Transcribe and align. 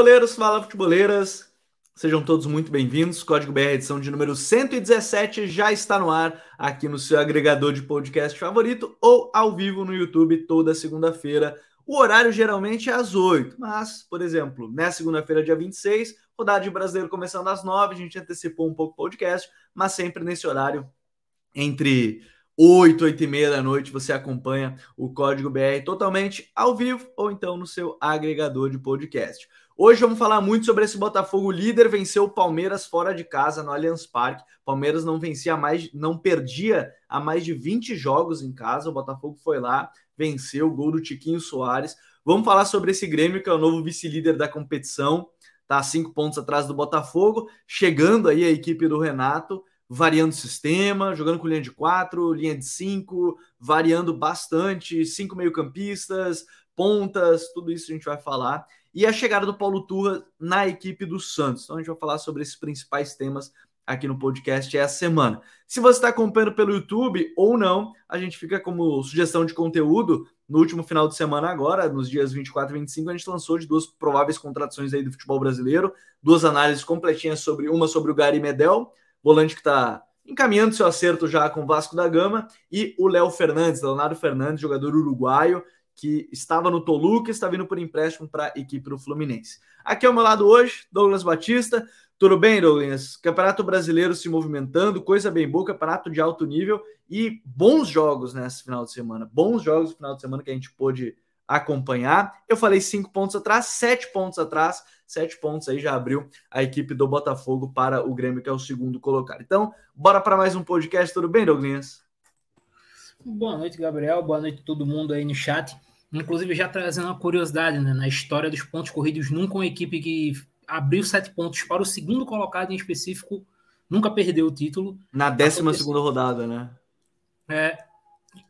Futeboleiros, 0.00 0.34
fala 0.34 0.62
futeboleiras. 0.62 1.52
Sejam 1.94 2.24
todos 2.24 2.46
muito 2.46 2.72
bem-vindos. 2.72 3.22
Código 3.22 3.52
BR 3.52 3.74
edição 3.74 4.00
de 4.00 4.10
número 4.10 4.34
117 4.34 5.46
já 5.46 5.70
está 5.70 5.98
no 5.98 6.10
ar 6.10 6.42
aqui 6.56 6.88
no 6.88 6.98
seu 6.98 7.20
agregador 7.20 7.70
de 7.74 7.82
podcast 7.82 8.38
favorito 8.38 8.96
ou 8.98 9.30
ao 9.34 9.54
vivo 9.54 9.84
no 9.84 9.92
YouTube 9.92 10.46
toda 10.46 10.74
segunda-feira. 10.74 11.54
O 11.86 11.98
horário 11.98 12.32
geralmente 12.32 12.88
é 12.88 12.94
às 12.94 13.14
8, 13.14 13.56
mas, 13.58 14.02
por 14.08 14.22
exemplo, 14.22 14.72
nessa 14.72 14.96
segunda-feira, 14.96 15.44
dia 15.44 15.54
26, 15.54 16.14
rodada 16.32 16.64
de 16.64 16.70
brasileiro 16.70 17.10
começando 17.10 17.48
às 17.48 17.62
9, 17.62 17.94
a 17.94 17.98
gente 17.98 18.18
antecipou 18.18 18.70
um 18.70 18.74
pouco 18.74 18.94
o 18.94 18.96
podcast, 18.96 19.50
mas 19.74 19.92
sempre 19.92 20.24
nesse 20.24 20.46
horário 20.46 20.88
entre 21.54 22.22
8, 22.62 23.04
8 23.04 23.24
e 23.24 23.26
meia 23.26 23.50
da 23.50 23.62
noite, 23.62 23.90
você 23.90 24.12
acompanha 24.12 24.76
o 24.96 25.12
Código 25.12 25.48
BR 25.48 25.82
totalmente 25.84 26.50
ao 26.54 26.76
vivo 26.76 27.06
ou 27.16 27.30
então 27.30 27.56
no 27.56 27.66
seu 27.66 27.96
agregador 28.00 28.70
de 28.70 28.78
podcast. 28.78 29.48
Hoje 29.82 30.02
vamos 30.02 30.18
falar 30.18 30.42
muito 30.42 30.66
sobre 30.66 30.84
esse 30.84 30.98
Botafogo 30.98 31.50
líder 31.50 31.88
venceu 31.88 32.24
o 32.24 32.28
Palmeiras 32.28 32.84
fora 32.84 33.14
de 33.14 33.24
casa 33.24 33.62
no 33.62 33.72
Allianz 33.72 34.06
Parque. 34.06 34.44
Palmeiras 34.62 35.06
não 35.06 35.18
vencia 35.18 35.56
mais, 35.56 35.90
não 35.94 36.18
perdia 36.18 36.92
há 37.08 37.18
mais 37.18 37.46
de 37.46 37.54
20 37.54 37.96
jogos 37.96 38.42
em 38.42 38.52
casa. 38.52 38.90
O 38.90 38.92
Botafogo 38.92 39.38
foi 39.42 39.58
lá, 39.58 39.90
venceu 40.18 40.70
gol 40.70 40.92
do 40.92 41.00
Tiquinho 41.00 41.40
Soares. 41.40 41.96
Vamos 42.22 42.44
falar 42.44 42.66
sobre 42.66 42.90
esse 42.90 43.06
Grêmio 43.06 43.42
que 43.42 43.48
é 43.48 43.52
o 43.54 43.56
novo 43.56 43.82
vice-líder 43.82 44.36
da 44.36 44.46
competição, 44.46 45.30
tá 45.66 45.82
cinco 45.82 46.12
pontos 46.12 46.36
atrás 46.36 46.66
do 46.66 46.74
Botafogo, 46.74 47.48
chegando 47.66 48.28
aí 48.28 48.44
a 48.44 48.50
equipe 48.50 48.86
do 48.86 48.98
Renato 48.98 49.64
variando 49.92 50.30
o 50.30 50.36
sistema, 50.36 51.16
jogando 51.16 51.38
com 51.40 51.48
linha 51.48 51.60
de 51.60 51.72
quatro, 51.72 52.32
linha 52.32 52.56
de 52.56 52.64
cinco, 52.64 53.36
variando 53.58 54.14
bastante, 54.16 55.04
cinco 55.04 55.34
meio-campistas, 55.34 56.44
pontas, 56.76 57.52
tudo 57.52 57.72
isso 57.72 57.90
a 57.90 57.94
gente 57.94 58.04
vai 58.04 58.20
falar. 58.20 58.64
E 58.92 59.06
a 59.06 59.12
chegada 59.12 59.46
do 59.46 59.56
Paulo 59.56 59.86
Turra 59.86 60.24
na 60.38 60.66
equipe 60.66 61.06
do 61.06 61.20
Santos. 61.20 61.64
Então 61.64 61.76
a 61.76 61.78
gente 61.78 61.88
vai 61.88 61.96
falar 61.96 62.18
sobre 62.18 62.42
esses 62.42 62.56
principais 62.56 63.14
temas 63.14 63.52
aqui 63.86 64.06
no 64.06 64.18
podcast 64.18 64.76
essa 64.76 64.98
semana. 64.98 65.40
Se 65.66 65.80
você 65.80 65.98
está 65.98 66.08
acompanhando 66.08 66.54
pelo 66.54 66.72
YouTube 66.72 67.32
ou 67.36 67.58
não, 67.58 67.92
a 68.08 68.18
gente 68.18 68.36
fica 68.36 68.60
como 68.60 69.02
sugestão 69.02 69.44
de 69.44 69.54
conteúdo. 69.54 70.26
No 70.48 70.58
último 70.58 70.82
final 70.82 71.08
de 71.08 71.16
semana 71.16 71.48
agora, 71.48 71.88
nos 71.88 72.10
dias 72.10 72.32
24 72.32 72.76
e 72.76 72.80
25, 72.80 73.10
a 73.10 73.16
gente 73.16 73.30
lançou 73.30 73.58
de 73.58 73.66
duas 73.66 73.86
prováveis 73.86 74.36
contratações 74.38 74.92
aí 74.92 75.02
do 75.02 75.12
futebol 75.12 75.38
brasileiro, 75.38 75.92
duas 76.22 76.44
análises 76.44 76.84
completinhas 76.84 77.40
sobre 77.40 77.68
uma 77.68 77.86
sobre 77.86 78.10
o 78.10 78.14
Gary 78.14 78.40
Medel 78.40 78.92
volante 79.22 79.54
que 79.54 79.60
está 79.60 80.02
encaminhando 80.26 80.74
seu 80.74 80.86
acerto 80.86 81.26
já 81.26 81.48
com 81.50 81.62
o 81.62 81.66
Vasco 81.66 81.96
da 81.96 82.08
Gama, 82.08 82.46
e 82.70 82.94
o 82.98 83.08
Léo 83.08 83.30
Fernandes, 83.30 83.82
Leonardo 83.82 84.14
Fernandes, 84.14 84.60
jogador 84.60 84.94
uruguaio, 84.94 85.64
que 86.00 86.26
estava 86.32 86.70
no 86.70 86.80
Toluca, 86.80 87.30
está 87.30 87.46
vindo 87.46 87.66
por 87.66 87.78
empréstimo 87.78 88.26
para 88.26 88.46
a 88.46 88.58
equipe 88.58 88.88
do 88.88 88.98
Fluminense. 88.98 89.60
Aqui 89.84 90.06
ao 90.06 90.14
meu 90.14 90.22
lado 90.22 90.46
hoje, 90.46 90.86
Douglas 90.90 91.22
Batista. 91.22 91.86
Tudo 92.18 92.38
bem, 92.38 92.58
Douglas? 92.58 93.18
Campeonato 93.18 93.62
Brasileiro 93.62 94.14
se 94.14 94.26
movimentando, 94.26 95.02
coisa 95.02 95.30
bem 95.30 95.46
boa, 95.46 95.66
campeonato 95.66 96.10
de 96.10 96.18
alto 96.18 96.46
nível 96.46 96.82
e 97.08 97.42
bons 97.44 97.86
jogos 97.86 98.32
nesse 98.32 98.64
final 98.64 98.86
de 98.86 98.92
semana. 98.92 99.28
Bons 99.30 99.62
jogos 99.62 99.90
no 99.90 99.96
final 99.96 100.14
de 100.14 100.22
semana 100.22 100.42
que 100.42 100.50
a 100.50 100.54
gente 100.54 100.72
pôde 100.72 101.14
acompanhar. 101.46 102.32
Eu 102.48 102.56
falei 102.56 102.80
cinco 102.80 103.12
pontos 103.12 103.36
atrás, 103.36 103.66
sete 103.66 104.10
pontos 104.10 104.38
atrás, 104.38 104.82
sete 105.06 105.38
pontos 105.38 105.68
aí 105.68 105.78
já 105.78 105.94
abriu 105.94 106.30
a 106.50 106.62
equipe 106.62 106.94
do 106.94 107.06
Botafogo 107.06 107.74
para 107.74 108.02
o 108.02 108.14
Grêmio, 108.14 108.42
que 108.42 108.48
é 108.48 108.52
o 108.52 108.58
segundo 108.58 108.98
colocado. 108.98 109.42
Então, 109.42 109.74
bora 109.94 110.18
para 110.18 110.34
mais 110.34 110.56
um 110.56 110.64
podcast, 110.64 111.12
tudo 111.12 111.28
bem, 111.28 111.44
Douglas? 111.44 112.02
Boa 113.22 113.58
noite, 113.58 113.76
Gabriel. 113.76 114.22
Boa 114.22 114.40
noite 114.40 114.62
a 114.62 114.64
todo 114.64 114.86
mundo 114.86 115.12
aí 115.12 115.26
no 115.26 115.34
chat. 115.34 115.76
Inclusive, 116.12 116.54
já 116.54 116.68
trazendo 116.68 117.06
uma 117.06 117.18
curiosidade, 117.18 117.78
né? 117.78 117.94
Na 117.94 118.08
história 118.08 118.50
dos 118.50 118.62
pontos 118.62 118.90
corridos, 118.90 119.30
nunca 119.30 119.54
uma 119.54 119.66
equipe 119.66 120.00
que 120.00 120.32
abriu 120.66 121.02
sete 121.04 121.30
pontos 121.30 121.62
para 121.62 121.82
o 121.82 121.86
segundo 121.86 122.26
colocado 122.26 122.72
em 122.72 122.76
específico 122.76 123.44
nunca 123.90 124.10
perdeu 124.10 124.46
o 124.46 124.54
título. 124.54 124.96
Na 125.12 125.28
décima 125.28 125.74
segunda 125.74 125.98
rodada, 125.98 126.46
né? 126.46 126.70
É, 127.48 127.76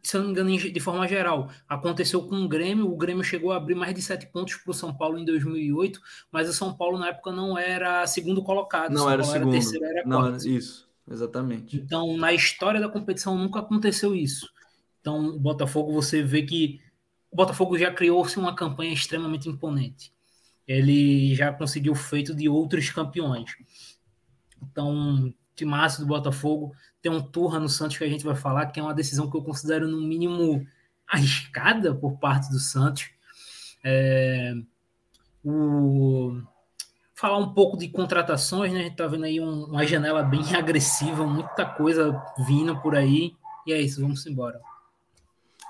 se 0.03 0.17
eu 0.17 0.21
não 0.21 0.29
me 0.29 0.33
engano, 0.33 0.73
de 0.73 0.81
forma 0.81 1.09
geral, 1.09 1.49
aconteceu 1.67 2.23
com 2.23 2.37
o 2.37 2.49
Grêmio. 2.49 2.93
O 2.93 2.97
Grêmio 2.97 3.25
chegou 3.25 3.51
a 3.51 3.57
abrir 3.57 3.75
mais 3.75 3.95
de 3.95 4.03
sete 4.03 4.27
pontos 4.27 4.57
para 4.57 4.71
o 4.71 4.75
São 4.75 4.95
Paulo 4.95 5.19
em 5.19 5.25
2008, 5.25 5.99
mas 6.31 6.49
o 6.49 6.53
São 6.53 6.75
Paulo 6.75 6.99
na 6.99 7.09
época 7.09 7.33
não 7.33 7.57
era 7.57 8.07
segundo 8.07 8.43
colocado. 8.43 8.93
Não 8.93 9.11
era 9.11 9.23
Paulo 9.23 9.33
segundo. 9.33 9.55
Era 9.55 9.63
terceiro, 9.63 9.85
era 9.87 10.07
não, 10.07 10.27
era 10.27 10.37
isso, 10.37 10.87
exatamente. 11.11 11.77
Então, 11.77 12.17
na 12.19 12.35
história 12.35 12.79
da 12.79 12.91
competição 12.91 13.39
nunca 13.39 13.61
aconteceu 13.61 14.15
isso. 14.15 14.51
Então, 15.01 15.39
Botafogo, 15.39 15.93
você 15.93 16.23
vê 16.23 16.43
que 16.43 16.79
o 17.31 17.37
Botafogo 17.37 17.79
já 17.79 17.93
criou-se 17.93 18.39
uma 18.39 18.55
campanha 18.55 18.93
extremamente 18.93 19.49
imponente. 19.49 20.13
Ele 20.67 21.35
já 21.35 21.53
conseguiu 21.53 21.93
o 21.93 21.97
feito 21.97 22.35
de 22.35 22.49
outros 22.49 22.91
campeões. 22.91 23.51
Então, 24.63 25.33
timaço 25.55 26.01
do 26.01 26.07
Botafogo. 26.07 26.73
Tem 27.03 27.11
um 27.11 27.23
Turra 27.23 27.59
no 27.59 27.69
Santos 27.69 27.97
que 27.97 28.05
a 28.05 28.09
gente 28.09 28.25
vai 28.25 28.35
falar, 28.35 28.67
que 28.67 28.81
é 28.81 28.83
uma 28.83 28.95
decisão 28.95 29.31
que 29.31 29.37
eu 29.37 29.43
considero, 29.43 29.89
no 29.89 30.01
mínimo, 30.01 30.67
arriscada 31.07 31.95
por 31.95 32.19
parte 32.19 32.51
do 32.51 32.59
Santos. 32.59 33.11
É, 33.85 34.55
o, 35.45 36.41
falar 37.15 37.39
um 37.39 37.53
pouco 37.53 37.77
de 37.77 37.89
contratações, 37.89 38.73
né? 38.73 38.81
A 38.81 38.83
gente 38.85 38.97
tá 38.97 39.07
vendo 39.07 39.25
aí 39.25 39.41
um, 39.41 39.65
uma 39.65 39.87
janela 39.87 40.23
bem 40.23 40.43
agressiva, 40.57 41.27
muita 41.27 41.65
coisa 41.65 42.21
vindo 42.47 42.81
por 42.81 42.95
aí. 42.95 43.33
E 43.67 43.73
é 43.73 43.81
isso, 43.81 44.01
vamos 44.01 44.27
embora. 44.27 44.61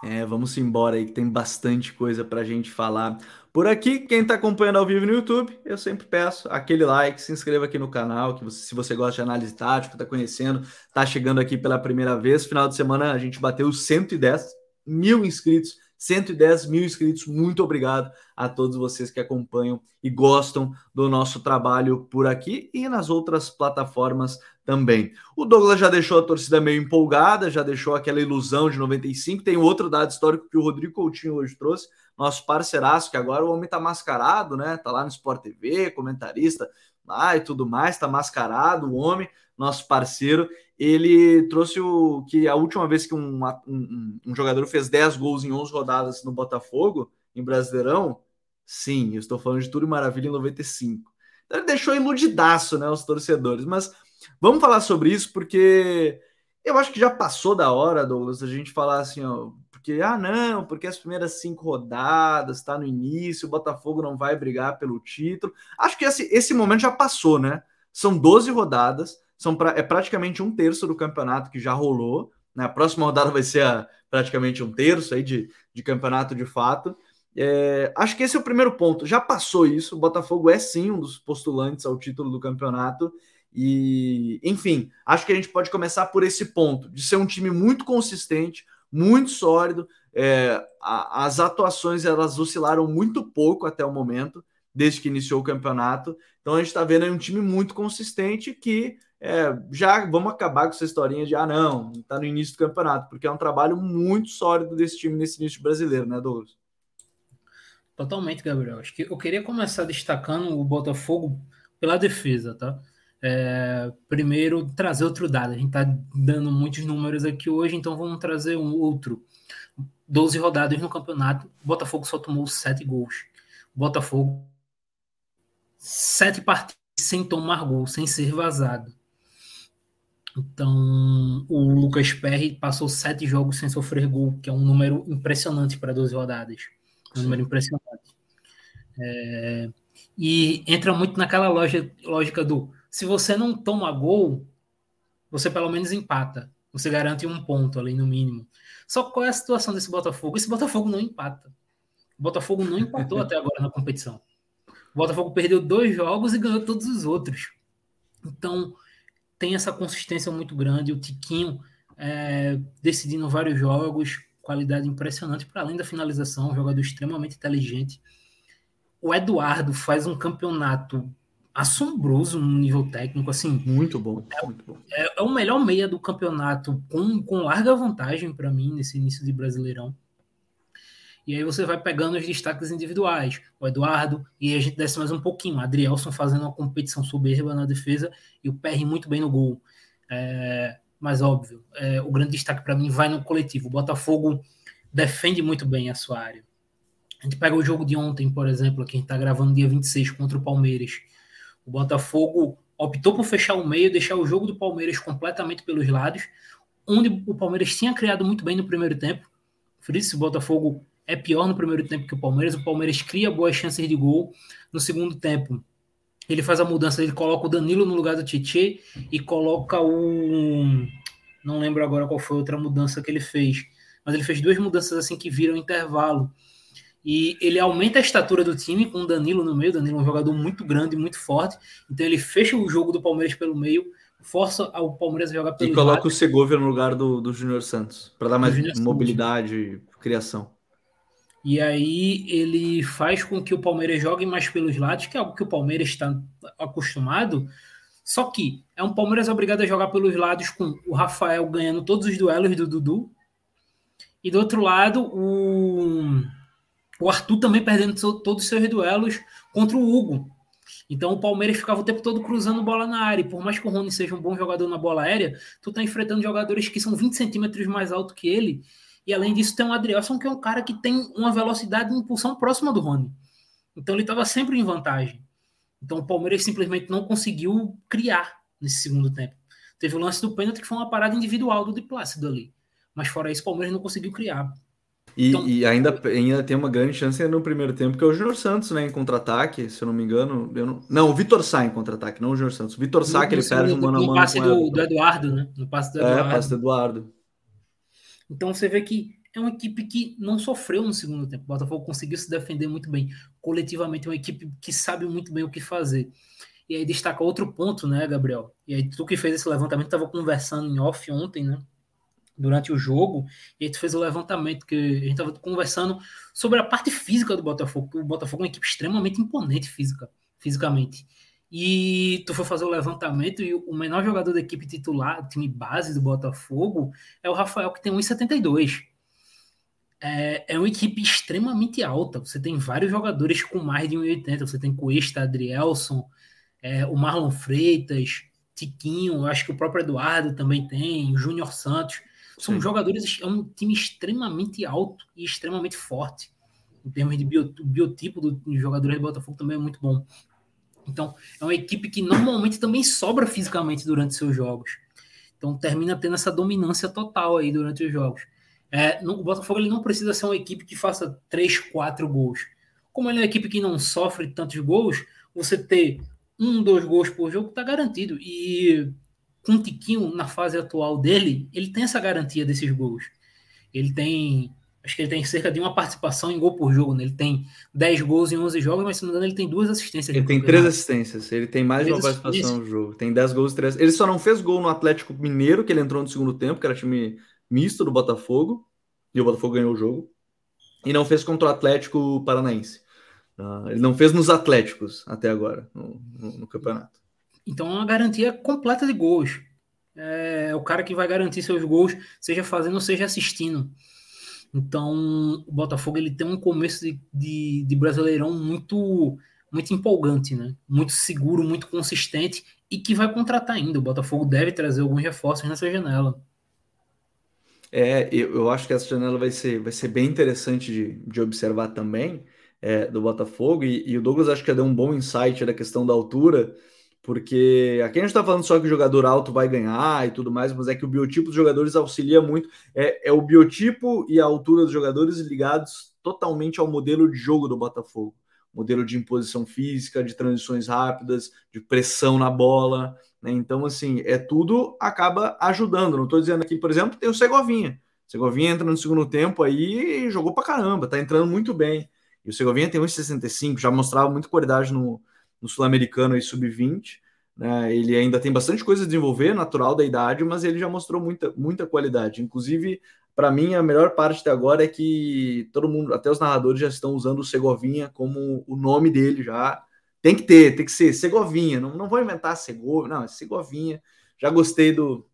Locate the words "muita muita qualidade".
461.01-462.23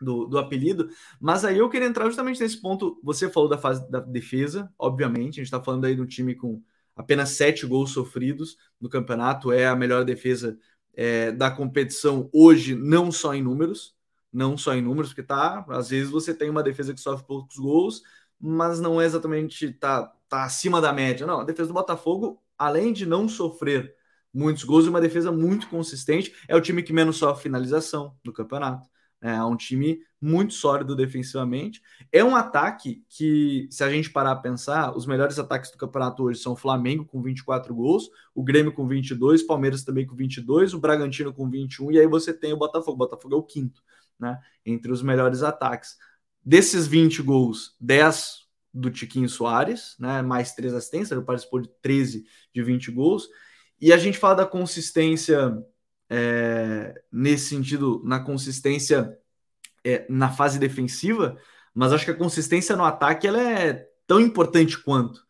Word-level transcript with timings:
do, 0.00 0.26
do, 0.26 0.38
apelido, 0.38 0.88
mas 1.20 1.44
aí 1.44 1.58
eu 1.58 1.68
queria 1.68 1.88
entrar 1.88 2.06
justamente 2.06 2.40
nesse 2.40 2.60
ponto. 2.60 3.00
Você 3.02 3.28
falou 3.28 3.48
da 3.48 3.58
fase 3.58 3.88
da 3.90 4.00
defesa, 4.00 4.72
obviamente, 4.78 5.40
a 5.40 5.42
gente 5.42 5.44
está 5.44 5.62
falando 5.62 5.84
aí 5.86 5.94
do 5.94 6.06
time 6.06 6.34
com 6.34 6.62
apenas 6.96 7.30
sete 7.30 7.66
gols 7.66 7.92
sofridos 7.92 8.56
no 8.80 8.88
campeonato, 8.88 9.52
é 9.52 9.66
a 9.66 9.76
melhor 9.76 10.04
defesa 10.04 10.58
é, 10.94 11.32
da 11.32 11.50
competição 11.50 12.28
hoje, 12.32 12.74
não 12.74 13.10
só 13.10 13.34
em 13.34 13.42
números, 13.42 13.94
não 14.32 14.56
só 14.56 14.74
em 14.74 14.82
números, 14.82 15.10
porque 15.10 15.22
tá, 15.22 15.64
às 15.70 15.90
vezes 15.90 16.10
você 16.10 16.34
tem 16.34 16.50
uma 16.50 16.62
defesa 16.62 16.92
que 16.94 17.00
sofre 17.00 17.26
poucos 17.26 17.56
gols, 17.56 18.02
mas 18.40 18.80
não 18.80 19.00
é 19.00 19.04
exatamente 19.06 19.72
tá, 19.72 20.12
tá 20.28 20.44
acima 20.44 20.80
da 20.80 20.92
média. 20.92 21.26
Não, 21.26 21.40
a 21.40 21.44
defesa 21.44 21.68
do 21.68 21.74
Botafogo, 21.74 22.42
além 22.58 22.92
de 22.92 23.06
não 23.06 23.28
sofrer 23.28 23.94
muitos 24.32 24.64
gols, 24.64 24.86
é 24.86 24.90
uma 24.90 25.00
defesa 25.00 25.30
muito 25.30 25.68
consistente, 25.68 26.34
é 26.48 26.56
o 26.56 26.60
time 26.60 26.82
que 26.82 26.92
menos 26.92 27.16
sofre 27.16 27.44
finalização 27.44 28.16
no 28.24 28.32
campeonato. 28.32 28.88
É 29.24 29.42
um 29.42 29.56
time 29.56 30.00
muito 30.20 30.52
sólido 30.52 30.94
defensivamente. 30.94 31.80
É 32.12 32.22
um 32.22 32.36
ataque 32.36 33.02
que, 33.08 33.66
se 33.70 33.82
a 33.82 33.88
gente 33.88 34.10
parar 34.10 34.32
a 34.32 34.36
pensar, 34.36 34.94
os 34.94 35.06
melhores 35.06 35.38
ataques 35.38 35.70
do 35.70 35.78
campeonato 35.78 36.24
hoje 36.24 36.40
são 36.40 36.52
o 36.52 36.56
Flamengo 36.56 37.06
com 37.06 37.22
24 37.22 37.74
gols, 37.74 38.10
o 38.34 38.44
Grêmio 38.44 38.70
com 38.70 38.86
22, 38.86 39.42
Palmeiras 39.42 39.82
também 39.82 40.06
com 40.06 40.14
22, 40.14 40.74
o 40.74 40.78
Bragantino 40.78 41.32
com 41.32 41.48
21, 41.48 41.90
e 41.92 41.98
aí 41.98 42.06
você 42.06 42.34
tem 42.34 42.52
o 42.52 42.58
Botafogo. 42.58 42.92
O 42.92 42.96
Botafogo 42.98 43.34
é 43.34 43.38
o 43.38 43.42
quinto, 43.42 43.82
né? 44.20 44.38
Entre 44.66 44.92
os 44.92 45.02
melhores 45.02 45.42
ataques. 45.42 45.96
Desses 46.44 46.86
20 46.86 47.22
gols, 47.22 47.74
10 47.80 48.40
do 48.74 48.90
Tiquinho 48.90 49.28
Soares, 49.28 49.96
né? 49.98 50.20
Mais 50.20 50.52
três 50.52 50.74
assistências, 50.74 51.12
ele 51.12 51.22
participou 51.22 51.62
de 51.62 51.70
13 51.80 52.26
de 52.54 52.62
20 52.62 52.90
gols. 52.90 53.26
E 53.80 53.90
a 53.90 53.96
gente 53.96 54.18
fala 54.18 54.34
da 54.34 54.46
consistência 54.46 55.56
é, 56.10 56.94
nesse 57.12 57.48
sentido, 57.48 58.02
na 58.04 58.20
consistência 58.20 59.16
é, 59.84 60.06
na 60.08 60.30
fase 60.30 60.58
defensiva, 60.58 61.36
mas 61.74 61.92
acho 61.92 62.04
que 62.04 62.10
a 62.10 62.16
consistência 62.16 62.76
no 62.76 62.84
ataque 62.84 63.26
ela 63.26 63.40
é 63.40 63.86
tão 64.06 64.20
importante 64.20 64.82
quanto, 64.82 65.20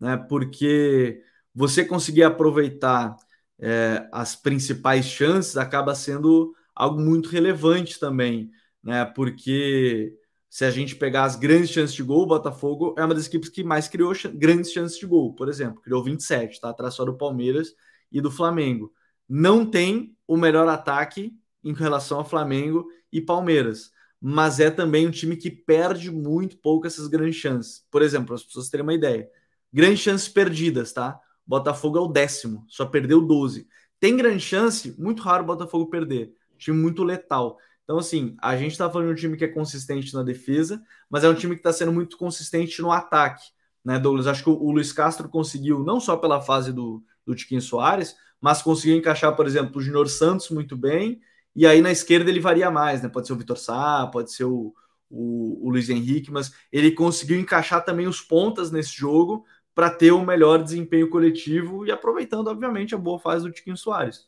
né? 0.00 0.16
Porque 0.28 1.22
você 1.54 1.84
conseguir 1.84 2.24
aproveitar 2.24 3.16
é, 3.58 4.08
as 4.12 4.34
principais 4.36 5.06
chances 5.06 5.56
acaba 5.56 5.94
sendo 5.94 6.54
algo 6.74 7.00
muito 7.00 7.28
relevante 7.28 7.98
também, 7.98 8.50
né? 8.82 9.04
Porque 9.04 10.16
se 10.50 10.64
a 10.64 10.70
gente 10.70 10.96
pegar 10.96 11.24
as 11.24 11.36
grandes 11.36 11.70
chances 11.70 11.94
de 11.94 12.02
gol, 12.02 12.24
o 12.24 12.26
Botafogo 12.26 12.94
é 12.98 13.04
uma 13.04 13.14
das 13.14 13.26
equipes 13.26 13.48
que 13.48 13.64
mais 13.64 13.88
criou 13.88 14.14
ch 14.14 14.26
grandes 14.28 14.72
chances 14.72 14.98
de 14.98 15.06
gol, 15.06 15.34
por 15.34 15.48
exemplo, 15.48 15.80
criou 15.80 16.02
27, 16.04 16.60
tá? 16.60 16.70
Atrás 16.70 16.94
só 16.94 17.04
do 17.04 17.16
Palmeiras 17.16 17.74
e 18.10 18.20
do 18.20 18.30
Flamengo. 18.30 18.92
Não 19.28 19.64
tem 19.64 20.14
o 20.32 20.36
melhor 20.38 20.66
ataque 20.66 21.36
em 21.62 21.74
relação 21.74 22.16
ao 22.18 22.24
Flamengo 22.24 22.88
e 23.12 23.20
Palmeiras, 23.20 23.92
mas 24.18 24.60
é 24.60 24.70
também 24.70 25.06
um 25.06 25.10
time 25.10 25.36
que 25.36 25.50
perde 25.50 26.10
muito 26.10 26.56
pouco 26.56 26.86
essas 26.86 27.06
grandes 27.06 27.36
chances. 27.36 27.84
Por 27.90 28.00
exemplo, 28.00 28.34
as 28.34 28.42
pessoas 28.42 28.70
terem 28.70 28.82
uma 28.82 28.94
ideia, 28.94 29.28
grandes 29.70 30.00
chances 30.00 30.28
perdidas, 30.28 30.90
tá? 30.90 31.20
Botafogo 31.46 31.98
é 31.98 32.00
o 32.00 32.08
décimo, 32.08 32.64
só 32.66 32.86
perdeu 32.86 33.20
12. 33.20 33.68
Tem 34.00 34.16
grande 34.16 34.40
chance, 34.40 34.98
muito 34.98 35.22
raro 35.22 35.42
o 35.42 35.46
Botafogo 35.46 35.90
perder. 35.90 36.32
Time 36.56 36.78
muito 36.78 37.04
letal. 37.04 37.58
Então, 37.84 37.98
assim, 37.98 38.34
a 38.40 38.56
gente 38.56 38.72
está 38.72 38.88
falando 38.88 39.08
de 39.08 39.12
um 39.12 39.16
time 39.16 39.36
que 39.36 39.44
é 39.44 39.48
consistente 39.48 40.14
na 40.14 40.22
defesa, 40.22 40.82
mas 41.10 41.24
é 41.24 41.28
um 41.28 41.34
time 41.34 41.56
que 41.56 41.60
está 41.60 41.74
sendo 41.74 41.92
muito 41.92 42.16
consistente 42.16 42.80
no 42.80 42.90
ataque. 42.90 43.44
Né, 43.84 43.98
Douglas? 43.98 44.26
Acho 44.26 44.44
que 44.44 44.50
o, 44.50 44.54
o 44.54 44.72
Luiz 44.72 44.94
Castro 44.94 45.28
conseguiu, 45.28 45.84
não 45.84 46.00
só 46.00 46.16
pela 46.16 46.40
fase 46.40 46.72
do, 46.72 47.04
do 47.26 47.34
Tiquinho 47.34 47.60
Soares, 47.60 48.16
mas 48.42 48.60
conseguiu 48.60 48.96
encaixar, 48.96 49.34
por 49.34 49.46
exemplo, 49.46 49.78
o 49.78 49.80
Junior 49.80 50.08
Santos 50.08 50.50
muito 50.50 50.76
bem, 50.76 51.20
e 51.54 51.66
aí 51.66 51.80
na 51.80 51.92
esquerda 51.92 52.28
ele 52.28 52.40
varia 52.40 52.70
mais, 52.70 53.02
né? 53.02 53.08
Pode 53.08 53.26
ser 53.26 53.32
o 53.32 53.36
Vitor 53.36 53.56
Sá, 53.56 54.06
pode 54.12 54.32
ser 54.32 54.44
o, 54.44 54.74
o, 55.08 55.66
o 55.66 55.70
Luiz 55.70 55.88
Henrique, 55.88 56.30
mas 56.30 56.52
ele 56.72 56.90
conseguiu 56.90 57.38
encaixar 57.38 57.84
também 57.84 58.06
os 58.06 58.20
pontas 58.20 58.70
nesse 58.70 58.94
jogo 58.94 59.44
para 59.74 59.88
ter 59.88 60.10
o 60.12 60.18
um 60.18 60.26
melhor 60.26 60.62
desempenho 60.62 61.08
coletivo 61.08 61.86
e 61.86 61.90
aproveitando, 61.90 62.48
obviamente, 62.48 62.94
a 62.94 62.98
boa 62.98 63.18
fase 63.18 63.44
do 63.44 63.52
Tiquinho 63.52 63.76
Soares. 63.76 64.26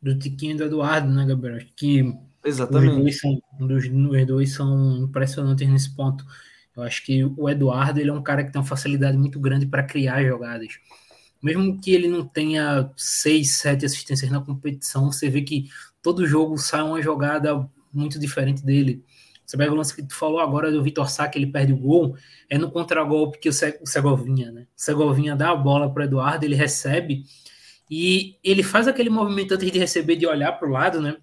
Do 0.00 0.16
Tiquinho 0.18 0.52
e 0.52 0.56
do 0.56 0.64
Eduardo, 0.64 1.10
né, 1.10 1.26
Gabriel? 1.26 1.60
Que 1.76 2.14
Exatamente. 2.44 2.96
Os 2.96 3.00
dois, 3.00 3.20
são, 3.20 3.42
os 3.58 4.26
dois 4.26 4.52
são 4.52 4.96
impressionantes 5.04 5.68
nesse 5.68 5.94
ponto. 5.96 6.24
Eu 6.76 6.82
acho 6.82 7.04
que 7.04 7.24
o 7.24 7.48
Eduardo 7.48 7.98
ele 7.98 8.10
é 8.10 8.12
um 8.12 8.22
cara 8.22 8.44
que 8.44 8.52
tem 8.52 8.60
uma 8.60 8.66
facilidade 8.66 9.16
muito 9.16 9.40
grande 9.40 9.66
para 9.66 9.82
criar 9.82 10.22
jogadas 10.22 10.78
mesmo 11.44 11.78
que 11.78 11.92
ele 11.92 12.08
não 12.08 12.24
tenha 12.24 12.90
seis, 12.96 13.56
sete 13.56 13.84
assistências 13.84 14.30
na 14.30 14.40
competição, 14.40 15.12
você 15.12 15.28
vê 15.28 15.42
que 15.42 15.68
todo 16.00 16.26
jogo 16.26 16.56
sai 16.56 16.80
uma 16.80 17.02
jogada 17.02 17.68
muito 17.92 18.18
diferente 18.18 18.64
dele. 18.64 19.04
Você 19.44 19.54
pega 19.58 19.70
o 19.70 19.76
lance 19.76 19.94
que 19.94 20.02
tu 20.02 20.14
falou 20.14 20.40
agora 20.40 20.72
do 20.72 20.82
Vitor 20.82 21.06
Sá, 21.10 21.28
que 21.28 21.38
ele 21.38 21.46
perde 21.46 21.74
o 21.74 21.76
gol, 21.76 22.16
é 22.48 22.56
no 22.56 22.70
contragolpe 22.70 23.38
que 23.38 23.50
o 23.50 23.52
Segovinha, 23.52 24.50
né? 24.50 24.62
O 24.62 24.66
Segovinha 24.74 25.36
dá 25.36 25.50
a 25.50 25.54
bola 25.54 25.92
para 25.92 26.04
Eduardo, 26.04 26.46
ele 26.46 26.54
recebe 26.54 27.24
e 27.90 28.38
ele 28.42 28.62
faz 28.62 28.88
aquele 28.88 29.10
movimento 29.10 29.52
antes 29.52 29.70
de 29.70 29.78
receber, 29.78 30.16
de 30.16 30.26
olhar 30.26 30.52
para 30.52 30.66
o 30.66 30.72
lado, 30.72 30.98
né? 30.98 31.18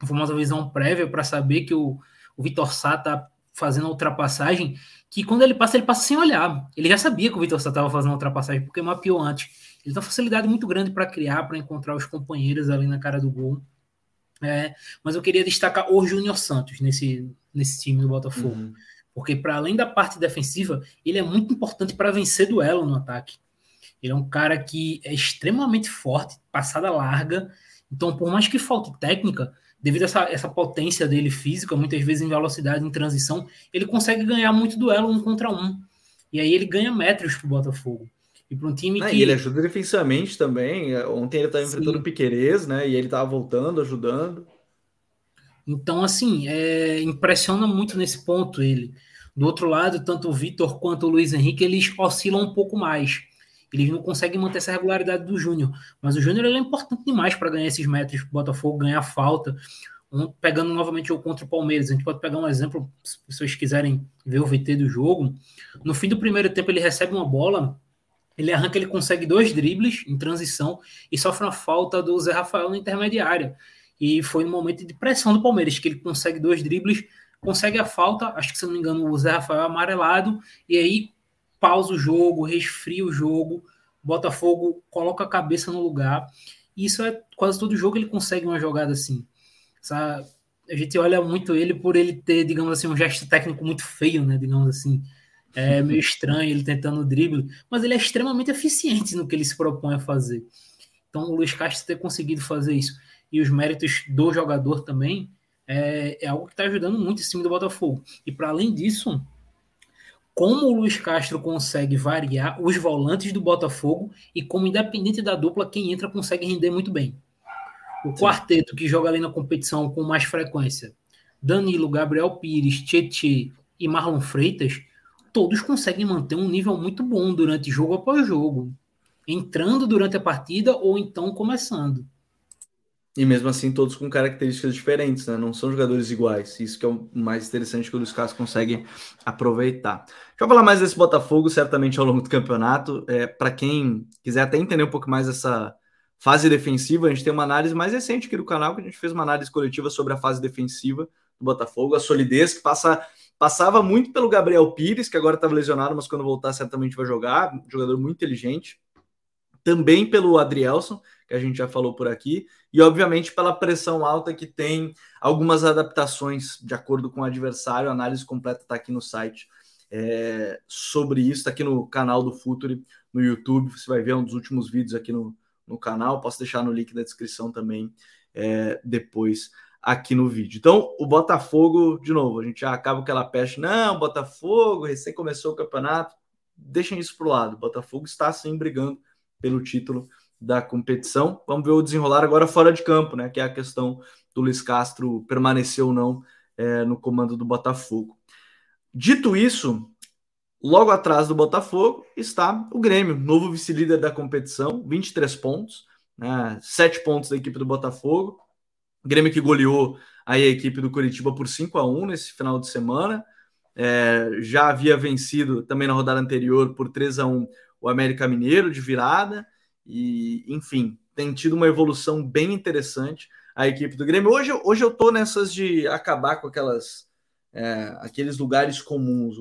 A 0.00 0.06
famosa 0.06 0.34
visão 0.34 0.70
prévia 0.70 1.06
para 1.06 1.22
saber 1.22 1.64
que 1.64 1.74
o, 1.74 1.98
o 2.34 2.42
Vitor 2.42 2.72
Sá 2.72 2.96
tá 2.96 3.28
fazendo 3.52 3.86
a 3.86 3.90
ultrapassagem 3.90 4.76
que 5.10 5.24
quando 5.24 5.42
ele 5.42 5.54
passa, 5.54 5.76
ele 5.76 5.86
passa 5.86 6.06
sem 6.06 6.16
olhar. 6.16 6.68
Ele 6.76 6.88
já 6.88 6.96
sabia 6.96 7.30
que 7.30 7.36
o 7.36 7.40
Vitor 7.40 7.60
Sá 7.60 7.70
estava 7.70 7.90
fazendo 7.90 8.12
a 8.12 8.14
ultrapassagem, 8.14 8.62
porque 8.62 8.80
mapeou 8.80 9.20
antes. 9.20 9.46
Ele 9.84 9.92
tem 9.92 10.00
uma 10.00 10.02
facilidade 10.02 10.46
muito 10.46 10.66
grande 10.66 10.90
para 10.92 11.06
criar, 11.06 11.42
para 11.44 11.58
encontrar 11.58 11.96
os 11.96 12.06
companheiros 12.06 12.70
ali 12.70 12.86
na 12.86 12.98
cara 12.98 13.20
do 13.20 13.30
gol. 13.30 13.60
É, 14.42 14.74
mas 15.02 15.14
eu 15.14 15.22
queria 15.22 15.44
destacar 15.44 15.92
o 15.92 16.06
Júnior 16.06 16.38
Santos 16.38 16.80
nesse, 16.80 17.28
nesse 17.52 17.82
time 17.82 18.00
do 18.00 18.08
Botafogo. 18.08 18.54
Uhum. 18.54 18.72
Porque, 19.12 19.34
para 19.34 19.56
além 19.56 19.74
da 19.74 19.84
parte 19.84 20.18
defensiva, 20.18 20.80
ele 21.04 21.18
é 21.18 21.22
muito 21.22 21.52
importante 21.52 21.94
para 21.94 22.12
vencer 22.12 22.48
duelo 22.48 22.86
no 22.86 22.94
ataque. 22.94 23.38
Ele 24.02 24.12
é 24.12 24.16
um 24.16 24.28
cara 24.28 24.56
que 24.56 25.00
é 25.04 25.12
extremamente 25.12 25.90
forte, 25.90 26.36
passada 26.50 26.90
larga. 26.90 27.52
Então, 27.92 28.16
por 28.16 28.30
mais 28.30 28.48
que 28.48 28.58
falte 28.58 28.96
técnica, 28.98 29.52
devido 29.82 30.02
a 30.02 30.04
essa, 30.04 30.20
essa 30.24 30.48
potência 30.48 31.06
dele 31.06 31.30
física, 31.30 31.76
muitas 31.76 32.02
vezes 32.02 32.22
em 32.22 32.28
velocidade, 32.28 32.84
em 32.84 32.90
transição, 32.90 33.46
ele 33.72 33.86
consegue 33.86 34.24
ganhar 34.24 34.52
muito 34.52 34.78
duelo 34.78 35.08
um 35.08 35.20
contra 35.20 35.50
um. 35.50 35.78
E 36.32 36.40
aí 36.40 36.52
ele 36.52 36.66
ganha 36.66 36.92
metros 36.92 37.34
pro 37.34 37.48
Botafogo. 37.48 38.08
E 38.50 38.56
para 38.56 38.68
um 38.68 38.74
time 38.74 39.00
ah, 39.02 39.08
que. 39.08 39.22
Ele 39.22 39.32
ajuda 39.32 39.62
defensivamente 39.62 40.36
também. 40.36 40.96
Ontem 41.04 41.38
ele 41.38 41.46
estava 41.46 41.64
enfrentando 41.64 41.98
o 41.98 42.02
Piquerez, 42.02 42.66
né? 42.66 42.88
E 42.88 42.96
ele 42.96 43.06
estava 43.06 43.28
voltando, 43.28 43.80
ajudando. 43.80 44.46
Então, 45.66 46.02
assim, 46.02 46.48
é, 46.48 47.00
impressiona 47.00 47.66
muito 47.66 47.96
nesse 47.96 48.24
ponto 48.24 48.62
ele. 48.62 48.92
Do 49.36 49.46
outro 49.46 49.68
lado, 49.68 50.04
tanto 50.04 50.28
o 50.28 50.32
Vitor 50.32 50.80
quanto 50.80 51.06
o 51.06 51.08
Luiz 51.08 51.32
Henrique, 51.32 51.62
eles 51.62 51.92
oscilam 51.96 52.42
um 52.42 52.54
pouco 52.54 52.76
mais. 52.76 53.22
Eles 53.72 53.88
não 53.90 54.02
conseguem 54.02 54.40
manter 54.40 54.58
essa 54.58 54.72
regularidade 54.72 55.24
do 55.24 55.38
Júnior. 55.38 55.70
Mas 56.02 56.16
o 56.16 56.20
Júnior 56.20 56.46
é 56.46 56.58
importante 56.58 57.04
demais 57.04 57.34
para 57.34 57.50
ganhar 57.50 57.66
esses 57.66 57.86
metros, 57.86 58.24
Botafogo 58.24 58.78
ganhar 58.78 59.02
falta. 59.02 59.56
Um, 60.12 60.32
pegando 60.40 60.74
novamente 60.74 61.12
o 61.12 61.18
contra 61.20 61.44
o 61.44 61.48
Palmeiras, 61.48 61.88
a 61.88 61.92
gente 61.92 62.02
pode 62.02 62.20
pegar 62.20 62.38
um 62.38 62.48
exemplo, 62.48 62.90
se 63.04 63.18
vocês 63.28 63.54
quiserem 63.54 64.04
ver 64.26 64.40
o 64.40 64.46
VT 64.46 64.76
do 64.76 64.88
jogo. 64.88 65.32
No 65.84 65.94
fim 65.94 66.08
do 66.08 66.18
primeiro 66.18 66.50
tempo, 66.50 66.70
ele 66.70 66.80
recebe 66.80 67.14
uma 67.14 67.24
bola, 67.24 67.80
ele 68.36 68.52
arranca, 68.52 68.76
ele 68.76 68.86
consegue 68.86 69.24
dois 69.24 69.52
dribles 69.52 70.04
em 70.08 70.18
transição 70.18 70.80
e 71.12 71.16
sofre 71.16 71.46
uma 71.46 71.52
falta 71.52 72.02
do 72.02 72.18
Zé 72.18 72.32
Rafael 72.32 72.70
na 72.70 72.76
intermediária. 72.76 73.54
E 74.00 74.22
foi 74.22 74.44
no 74.44 74.50
momento 74.50 74.84
de 74.84 74.94
pressão 74.94 75.32
do 75.32 75.42
Palmeiras 75.42 75.78
que 75.78 75.86
ele 75.86 76.00
consegue 76.00 76.40
dois 76.40 76.62
dribles, 76.62 77.04
consegue 77.40 77.78
a 77.78 77.84
falta, 77.84 78.30
acho 78.30 78.52
que 78.52 78.58
se 78.58 78.66
não 78.66 78.72
me 78.72 78.78
engano, 78.78 79.08
o 79.08 79.16
Zé 79.18 79.32
Rafael 79.32 79.60
é 79.60 79.64
amarelado, 79.66 80.40
e 80.68 80.76
aí 80.76 81.10
pausa 81.60 81.92
o 81.92 81.98
jogo, 81.98 82.46
resfria 82.46 83.04
o 83.04 83.12
jogo, 83.12 83.62
Botafogo 84.02 84.82
coloca 84.90 85.22
a 85.24 85.28
cabeça 85.28 85.70
no 85.70 85.80
lugar. 85.80 86.26
E 86.76 86.86
isso 86.86 87.04
é 87.04 87.20
quase 87.36 87.58
todo 87.58 87.76
jogo 87.76 87.96
ele 87.96 88.06
consegue 88.06 88.46
uma 88.46 88.58
jogada 88.58 88.92
assim. 88.92 89.26
Sabe? 89.80 90.26
A 90.70 90.74
gente 90.74 90.98
olha 90.98 91.20
muito 91.20 91.54
ele 91.54 91.74
por 91.74 91.96
ele 91.96 92.14
ter, 92.14 92.44
digamos 92.44 92.72
assim, 92.72 92.86
um 92.86 92.96
gesto 92.96 93.28
técnico 93.28 93.64
muito 93.64 93.84
feio, 93.84 94.24
né? 94.24 94.38
Digamos 94.38 94.68
assim. 94.68 95.02
É 95.54 95.82
meio 95.82 96.00
estranho 96.00 96.50
ele 96.50 96.64
tentando 96.64 97.00
o 97.00 97.04
drible, 97.04 97.46
mas 97.70 97.84
ele 97.84 97.94
é 97.94 97.96
extremamente 97.96 98.50
eficiente 98.50 99.14
no 99.14 99.26
que 99.26 99.36
ele 99.36 99.44
se 99.44 99.56
propõe 99.56 99.94
a 99.94 100.00
fazer. 100.00 100.42
Então, 101.08 101.22
o 101.22 101.36
Luiz 101.36 101.52
Castro 101.52 101.86
ter 101.86 102.00
conseguido 102.00 102.40
fazer 102.40 102.72
isso 102.72 102.98
e 103.32 103.40
os 103.40 103.50
méritos 103.50 104.04
do 104.08 104.32
jogador 104.32 104.80
também 104.80 105.30
é, 105.66 106.24
é 106.24 106.28
algo 106.28 106.46
que 106.46 106.52
está 106.52 106.64
ajudando 106.64 106.98
muito 106.98 107.20
esse 107.20 107.30
time 107.30 107.42
do 107.42 107.48
Botafogo. 107.48 108.02
E 108.26 108.32
para 108.32 108.48
além 108.48 108.74
disso, 108.74 109.24
como 110.40 110.68
o 110.68 110.74
Luiz 110.74 110.96
Castro 110.96 111.38
consegue 111.38 111.98
variar 111.98 112.58
os 112.62 112.74
volantes 112.78 113.30
do 113.30 113.42
Botafogo 113.42 114.10
e 114.34 114.42
como, 114.42 114.66
independente 114.66 115.20
da 115.20 115.36
dupla, 115.36 115.68
quem 115.68 115.92
entra 115.92 116.08
consegue 116.08 116.46
render 116.46 116.70
muito 116.70 116.90
bem. 116.90 117.14
O 118.06 118.16
Sim. 118.16 118.24
quarteto 118.24 118.74
que 118.74 118.88
joga 118.88 119.10
ali 119.10 119.20
na 119.20 119.28
competição 119.28 119.90
com 119.90 120.02
mais 120.02 120.24
frequência, 120.24 120.94
Danilo, 121.42 121.90
Gabriel 121.90 122.36
Pires, 122.36 122.80
Tietê 122.80 123.52
e 123.78 123.86
Marlon 123.86 124.18
Freitas, 124.18 124.80
todos 125.30 125.60
conseguem 125.60 126.06
manter 126.06 126.36
um 126.36 126.48
nível 126.48 126.74
muito 126.74 127.02
bom 127.02 127.34
durante 127.34 127.70
jogo 127.70 127.92
após 127.92 128.26
jogo, 128.26 128.72
entrando 129.28 129.86
durante 129.86 130.16
a 130.16 130.20
partida 130.20 130.74
ou 130.74 130.96
então 130.96 131.34
começando. 131.34 132.06
E 133.16 133.24
mesmo 133.24 133.48
assim, 133.48 133.72
todos 133.72 133.96
com 133.96 134.08
características 134.08 134.74
diferentes, 134.74 135.26
né? 135.26 135.36
Não 135.36 135.52
são 135.52 135.70
jogadores 135.70 136.10
iguais. 136.10 136.60
Isso 136.60 136.78
que 136.78 136.86
é 136.86 136.88
o 136.88 137.08
mais 137.12 137.48
interessante 137.48 137.90
que 137.90 137.96
o 137.96 137.98
Luiz 137.98 138.12
Castro 138.12 138.38
consegue 138.38 138.86
aproveitar. 139.24 140.04
Deixa 140.06 140.16
eu 140.40 140.48
falar 140.48 140.62
mais 140.62 140.78
desse 140.80 140.96
Botafogo, 140.96 141.50
certamente 141.50 141.98
ao 141.98 142.06
longo 142.06 142.22
do 142.22 142.30
campeonato. 142.30 143.04
É, 143.08 143.26
Para 143.26 143.50
quem 143.50 144.08
quiser 144.22 144.42
até 144.42 144.56
entender 144.58 144.84
um 144.84 144.90
pouco 144.90 145.10
mais 145.10 145.28
essa 145.28 145.74
fase 146.18 146.48
defensiva, 146.48 147.06
a 147.06 147.10
gente 147.10 147.24
tem 147.24 147.32
uma 147.32 147.42
análise 147.42 147.74
mais 147.74 147.92
recente 147.92 148.28
aqui 148.28 148.36
do 148.36 148.44
canal, 148.44 148.74
que 148.74 148.80
a 148.80 148.84
gente 148.84 148.96
fez 148.96 149.12
uma 149.12 149.24
análise 149.24 149.50
coletiva 149.50 149.90
sobre 149.90 150.12
a 150.12 150.16
fase 150.16 150.40
defensiva 150.40 151.08
do 151.38 151.44
Botafogo, 151.44 151.96
a 151.96 152.00
solidez 152.00 152.54
que 152.54 152.62
passa 152.62 153.04
Passava 153.40 153.82
muito 153.82 154.12
pelo 154.12 154.28
Gabriel 154.28 154.70
Pires, 154.72 155.08
que 155.08 155.16
agora 155.16 155.34
estava 155.34 155.54
lesionado, 155.54 155.96
mas 155.96 156.06
quando 156.06 156.22
voltar 156.22 156.52
certamente 156.52 156.94
vai 156.94 157.06
jogar. 157.06 157.50
Jogador 157.70 157.96
muito 157.96 158.16
inteligente. 158.16 158.78
Também 159.62 160.08
pelo 160.08 160.38
Adrielson, 160.38 161.00
que 161.26 161.34
a 161.34 161.40
gente 161.40 161.56
já 161.56 161.68
falou 161.68 161.94
por 161.94 162.08
aqui. 162.08 162.46
E, 162.72 162.80
obviamente, 162.80 163.32
pela 163.32 163.52
pressão 163.52 164.04
alta 164.04 164.34
que 164.34 164.46
tem 164.46 164.94
algumas 165.20 165.64
adaptações 165.64 166.58
de 166.62 166.74
acordo 166.74 167.10
com 167.10 167.20
o 167.20 167.24
adversário. 167.24 167.88
A 167.88 167.92
análise 167.92 168.24
completa 168.24 168.62
está 168.62 168.74
aqui 168.74 168.90
no 168.90 169.00
site 169.00 169.48
é, 169.90 170.60
sobre 170.66 171.20
isso. 171.20 171.40
Está 171.40 171.50
aqui 171.50 171.64
no 171.64 171.86
canal 171.86 172.22
do 172.22 172.32
Futuri, 172.32 172.84
no 173.12 173.20
YouTube. 173.20 173.70
Você 173.70 173.88
vai 173.88 174.02
ver 174.02 174.14
um 174.14 174.24
dos 174.24 174.34
últimos 174.34 174.70
vídeos 174.70 174.94
aqui 174.94 175.12
no, 175.12 175.36
no 175.66 175.78
canal. 175.78 176.20
Posso 176.20 176.38
deixar 176.38 176.62
no 176.62 176.72
link 176.72 176.92
da 176.94 177.02
descrição 177.02 177.52
também 177.52 177.92
é, 178.34 178.80
depois 178.84 179.50
aqui 179.82 180.14
no 180.14 180.28
vídeo. 180.28 180.58
Então, 180.58 180.94
o 180.98 181.06
Botafogo, 181.06 181.98
de 181.98 182.12
novo, 182.12 182.40
a 182.40 182.44
gente 182.44 182.60
já 182.60 182.72
acaba 182.72 183.00
aquela 183.00 183.24
peste, 183.24 183.60
não, 183.60 183.98
Botafogo, 183.98 184.84
recém 184.84 185.14
começou 185.14 185.52
o 185.52 185.56
campeonato, 185.56 186.14
deixem 186.56 186.98
isso 186.98 187.16
para 187.16 187.26
o 187.26 187.30
lado. 187.30 187.56
Botafogo 187.56 188.04
está 188.04 188.32
sim 188.32 188.56
brigando 188.56 189.00
pelo 189.40 189.62
título 189.62 190.08
da 190.40 190.62
competição. 190.62 191.42
Vamos 191.46 191.64
ver 191.64 191.72
o 191.72 191.82
desenrolar 191.82 192.24
agora 192.24 192.46
fora 192.46 192.72
de 192.72 192.82
campo, 192.82 193.16
né? 193.16 193.28
Que 193.28 193.40
é 193.40 193.44
a 193.44 193.52
questão 193.52 194.00
do 194.34 194.42
Luiz 194.42 194.62
Castro 194.62 195.24
permanecer 195.28 195.84
ou 195.84 195.92
não 195.92 196.22
é, 196.56 196.84
no 196.84 196.98
comando 196.98 197.36
do 197.36 197.44
Botafogo. 197.44 198.18
Dito 198.92 199.36
isso, 199.36 199.88
logo 200.62 200.90
atrás 200.90 201.28
do 201.28 201.34
Botafogo 201.34 202.04
está 202.16 202.68
o 202.72 202.80
Grêmio, 202.80 203.16
novo 203.16 203.50
vice-líder 203.50 203.98
da 203.98 204.10
competição, 204.10 204.82
23 204.86 205.36
pontos, 205.36 205.86
né, 206.16 206.58
7 206.60 207.04
pontos 207.04 207.30
da 207.30 207.36
equipe 207.36 207.58
do 207.58 207.64
Botafogo, 207.64 208.38
Grêmio 209.04 209.32
que 209.32 209.40
goleou 209.40 209.98
aí 210.26 210.44
a 210.44 210.48
equipe 210.48 210.80
do 210.80 210.90
Curitiba 210.90 211.34
por 211.34 211.48
5 211.48 211.78
a 211.78 211.86
1 211.86 212.06
nesse 212.06 212.32
final 212.32 212.60
de 212.60 212.68
semana. 212.68 213.24
É, 213.74 214.28
já 214.40 214.68
havia 214.68 214.96
vencido 214.96 215.62
também 215.62 215.88
na 215.88 215.94
rodada 215.94 216.20
anterior 216.20 216.74
por 216.74 216.90
3 216.90 217.18
a 217.18 217.26
1 217.26 217.46
o 217.80 217.88
América 217.88 218.28
Mineiro 218.28 218.70
de 218.70 218.80
virada. 218.80 219.46
E, 219.86 220.44
enfim, 220.48 220.98
tem 221.14 221.32
tido 221.32 221.54
uma 221.54 221.66
evolução 221.66 222.24
bem 222.24 222.52
interessante 222.52 223.28
a 223.54 223.66
equipe 223.66 223.96
do 223.96 224.06
Grêmio. 224.06 224.30
Hoje, 224.30 224.52
hoje 224.64 224.84
eu 224.84 224.92
tô 224.92 225.10
nessas 225.10 225.52
de 225.52 225.86
acabar 225.88 226.36
com 226.36 226.46
aquelas 226.46 227.08
é, 227.52 227.96
aqueles 228.00 228.38
lugares 228.38 228.80
comuns. 228.80 229.36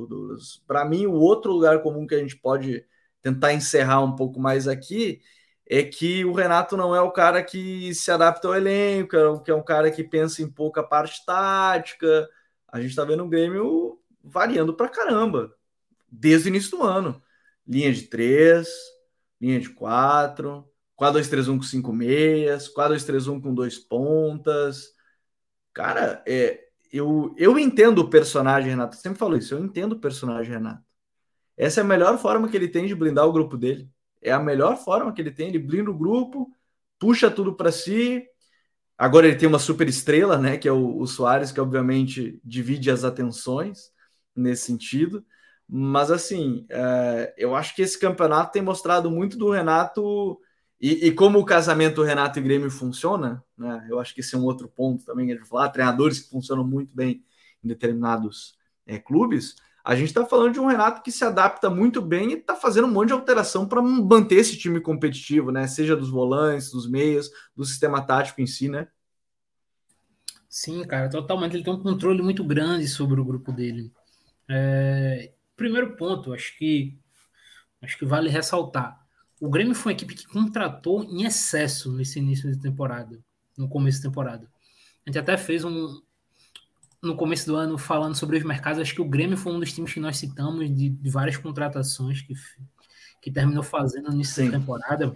Para 0.67 0.85
mim, 0.85 1.05
o 1.05 1.13
outro 1.13 1.53
lugar 1.53 1.81
comum 1.81 2.07
que 2.07 2.15
a 2.15 2.19
gente 2.19 2.35
pode 2.35 2.85
tentar 3.21 3.53
encerrar 3.53 4.01
um 4.01 4.15
pouco 4.15 4.39
mais 4.39 4.67
aqui 4.67 5.21
é 5.65 5.83
que 5.83 6.25
o 6.25 6.33
Renato 6.33 6.75
não 6.75 6.95
é 6.95 7.01
o 7.01 7.11
cara 7.11 7.43
que 7.43 7.93
se 7.93 8.09
adapta 8.11 8.47
ao 8.47 8.55
elenco, 8.55 9.15
é 9.15 9.39
que 9.43 9.51
é 9.51 9.55
um 9.55 9.63
cara 9.63 9.91
que 9.91 10.03
pensa 10.03 10.41
em 10.41 10.49
pouca 10.49 10.81
parte 10.83 11.23
tática. 11.25 12.27
A 12.67 12.79
gente 12.81 12.89
está 12.89 13.05
vendo 13.05 13.23
o 13.23 13.29
Grêmio 13.29 13.99
variando 14.23 14.73
para 14.73 14.89
caramba 14.89 15.53
desde 16.11 16.47
o 16.47 16.49
início 16.49 16.71
do 16.71 16.83
ano. 16.83 17.21
Linha 17.69 17.93
de 17.93 18.03
três, 18.03 18.67
linha 19.39 19.59
de 19.59 19.69
quatro, 19.69 20.67
4-2-3-1 20.97 21.57
com 21.57 21.63
cinco 21.63 21.93
meias, 21.93 22.67
4-2-3-1 22.67 23.41
com 23.41 23.53
dois 23.53 23.77
pontas. 23.77 24.89
Cara, 25.73 26.23
é, 26.27 26.59
eu, 26.91 27.33
eu 27.37 27.57
entendo 27.57 27.99
o 27.99 28.09
personagem 28.09 28.71
Renato. 28.71 28.97
Eu 28.97 29.01
sempre 29.01 29.19
falo 29.19 29.37
isso, 29.37 29.53
eu 29.53 29.63
entendo 29.63 29.93
o 29.93 29.99
personagem 29.99 30.51
Renato. 30.51 30.83
Essa 31.55 31.81
é 31.81 31.83
a 31.83 31.87
melhor 31.87 32.17
forma 32.17 32.49
que 32.49 32.57
ele 32.57 32.67
tem 32.67 32.87
de 32.87 32.95
blindar 32.95 33.25
o 33.27 33.33
grupo 33.33 33.57
dele. 33.57 33.89
É 34.21 34.31
a 34.31 34.39
melhor 34.39 34.77
forma 34.77 35.13
que 35.13 35.21
ele 35.21 35.31
tem. 35.31 35.49
Ele 35.49 35.59
blinda 35.59 35.91
o 35.91 35.97
grupo, 35.97 36.51
puxa 36.97 37.29
tudo 37.29 37.55
para 37.55 37.71
si. 37.71 38.25
Agora 38.97 39.27
ele 39.27 39.37
tem 39.37 39.47
uma 39.47 39.59
super 39.59 39.87
estrela, 39.87 40.37
né? 40.37 40.57
Que 40.57 40.67
é 40.67 40.71
o, 40.71 40.97
o 40.97 41.07
Soares, 41.07 41.51
que 41.51 41.61
obviamente 41.61 42.39
divide 42.43 42.91
as 42.91 43.03
atenções 43.03 43.91
nesse 44.35 44.63
sentido. 44.63 45.25
Mas 45.71 46.09
assim, 46.09 46.65
é, 46.67 47.33
eu 47.37 47.55
acho 47.55 47.75
que 47.75 47.83
esse 47.83 47.99
campeonato 47.99 48.51
tem 48.51 48.61
mostrado 48.61 49.11
muito 49.11 49.37
do 49.37 49.51
Renato 49.51 50.39
e, 50.81 51.07
e, 51.07 51.11
como 51.11 51.37
o 51.37 51.45
casamento 51.45 52.01
Renato 52.01 52.39
e 52.39 52.41
Grêmio 52.41 52.71
funciona, 52.71 53.43
né? 53.55 53.85
Eu 53.87 53.99
acho 53.99 54.15
que 54.15 54.21
esse 54.21 54.33
é 54.33 54.37
um 54.37 54.45
outro 54.45 54.67
ponto 54.67 55.05
também 55.05 55.31
a 55.31 55.35
gente 55.35 55.47
falar. 55.47 55.69
Treinadores 55.69 56.21
que 56.21 56.29
funcionam 56.29 56.63
muito 56.65 56.95
bem 56.95 57.23
em 57.63 57.67
determinados 57.67 58.57
é, 58.87 58.97
clubes. 58.97 59.57
A 59.83 59.95
gente 59.95 60.07
está 60.07 60.25
falando 60.25 60.53
de 60.53 60.59
um 60.59 60.65
Renato 60.65 61.03
que 61.03 61.11
se 61.11 61.23
adapta 61.23 61.69
muito 61.69 62.01
bem 62.01 62.31
e 62.31 62.33
está 62.33 62.55
fazendo 62.55 62.87
um 62.87 62.91
monte 62.91 63.07
de 63.07 63.13
alteração 63.13 63.67
para 63.67 63.81
manter 63.81 64.35
esse 64.35 64.57
time 64.57 64.79
competitivo, 64.81 65.51
né? 65.51 65.67
Seja 65.67 65.95
dos 65.95 66.09
volantes, 66.09 66.71
dos 66.71 66.89
meias, 66.89 67.29
do 67.55 67.63
sistema 67.63 68.01
tático 68.01 68.41
em 68.41 68.47
si, 68.47 68.69
né? 68.69 68.87
Sim, 70.47 70.83
cara, 70.83 71.09
totalmente. 71.09 71.55
Ele 71.55 71.63
tem 71.63 71.73
um 71.73 71.83
controle 71.83 72.23
muito 72.23 72.43
grande 72.43 72.87
sobre 72.87 73.21
o 73.21 73.25
grupo 73.25 73.51
dele. 73.51 73.91
É... 74.49 75.31
Primeiro 75.59 75.97
ponto, 75.97 76.33
acho 76.33 76.57
que 76.57 76.97
acho 77.81 77.97
que 77.97 78.05
vale 78.05 78.29
ressaltar. 78.29 78.97
O 79.41 79.49
Grêmio 79.49 79.75
foi 79.75 79.91
uma 79.91 79.95
equipe 79.97 80.15
que 80.15 80.25
contratou 80.25 81.03
em 81.03 81.25
excesso 81.25 81.91
nesse 81.91 82.17
início 82.17 82.49
de 82.49 82.57
temporada, 82.57 83.19
no 83.57 83.67
começo 83.67 84.01
da 84.01 84.07
temporada. 84.07 84.49
A 85.05 85.09
gente 85.09 85.19
até 85.19 85.35
fez 85.35 85.65
um, 85.65 86.01
no 87.03 87.13
começo 87.13 87.45
do 87.45 87.57
ano 87.57 87.77
falando 87.77 88.15
sobre 88.15 88.37
os 88.37 88.43
mercados, 88.45 88.79
acho 88.79 88.95
que 88.95 89.01
o 89.01 89.09
Grêmio 89.09 89.35
foi 89.35 89.51
um 89.51 89.59
dos 89.59 89.73
times 89.73 89.93
que 89.93 89.99
nós 89.99 90.17
citamos 90.17 90.73
de, 90.73 90.89
de 90.91 91.09
várias 91.09 91.35
contratações 91.35 92.21
que, 92.21 92.33
que 93.21 93.29
terminou 93.29 93.61
fazendo 93.61 94.15
nessa 94.15 94.49
temporada. 94.49 95.13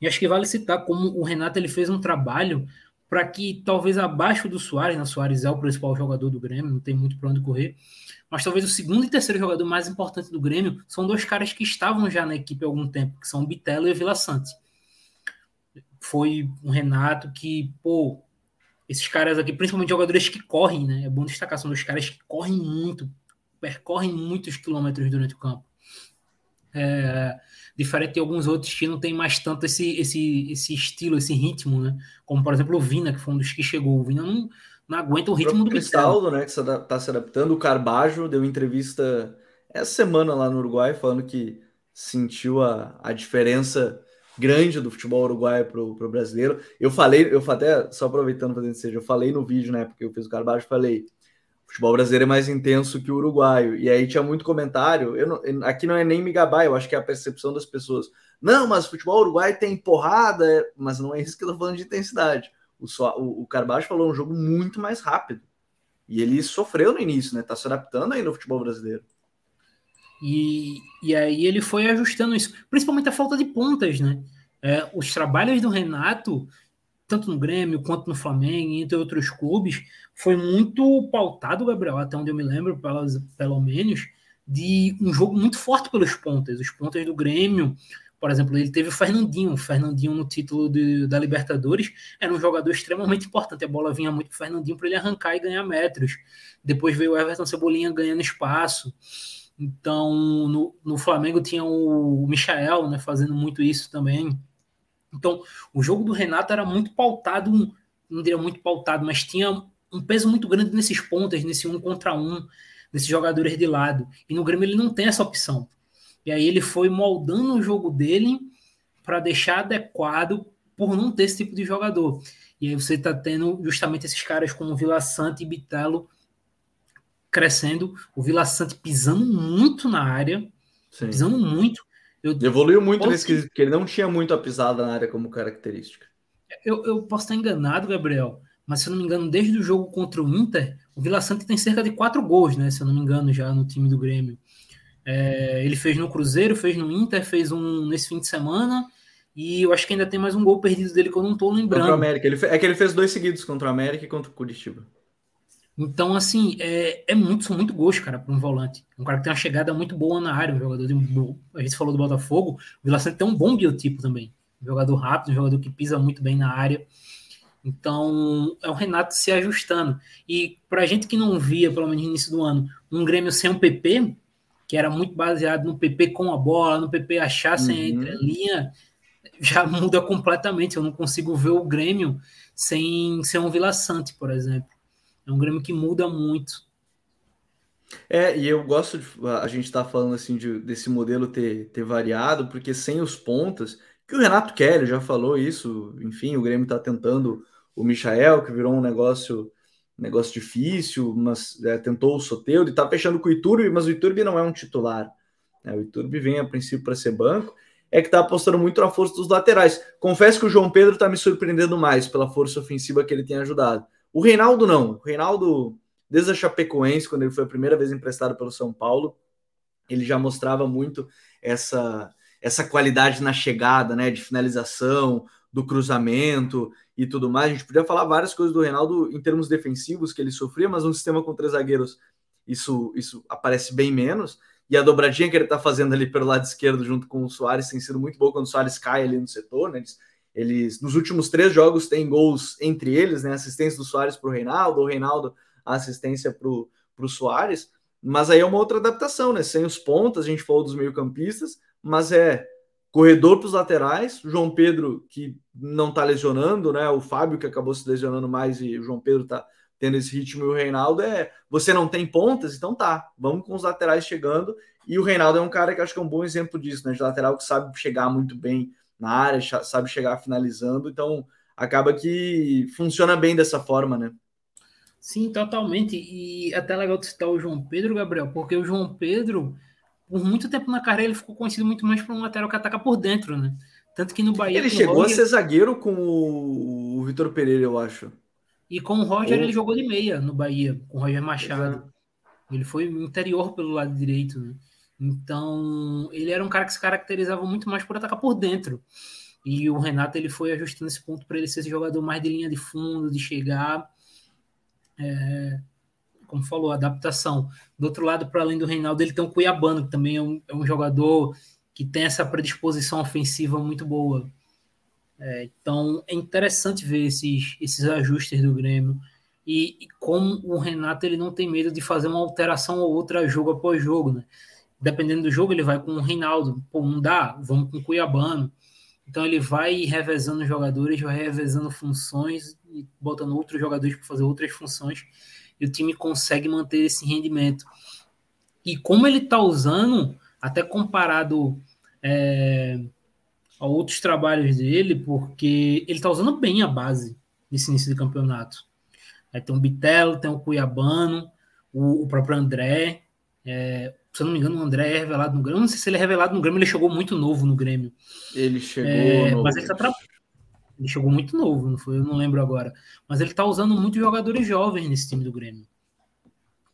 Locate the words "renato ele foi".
299.78-300.52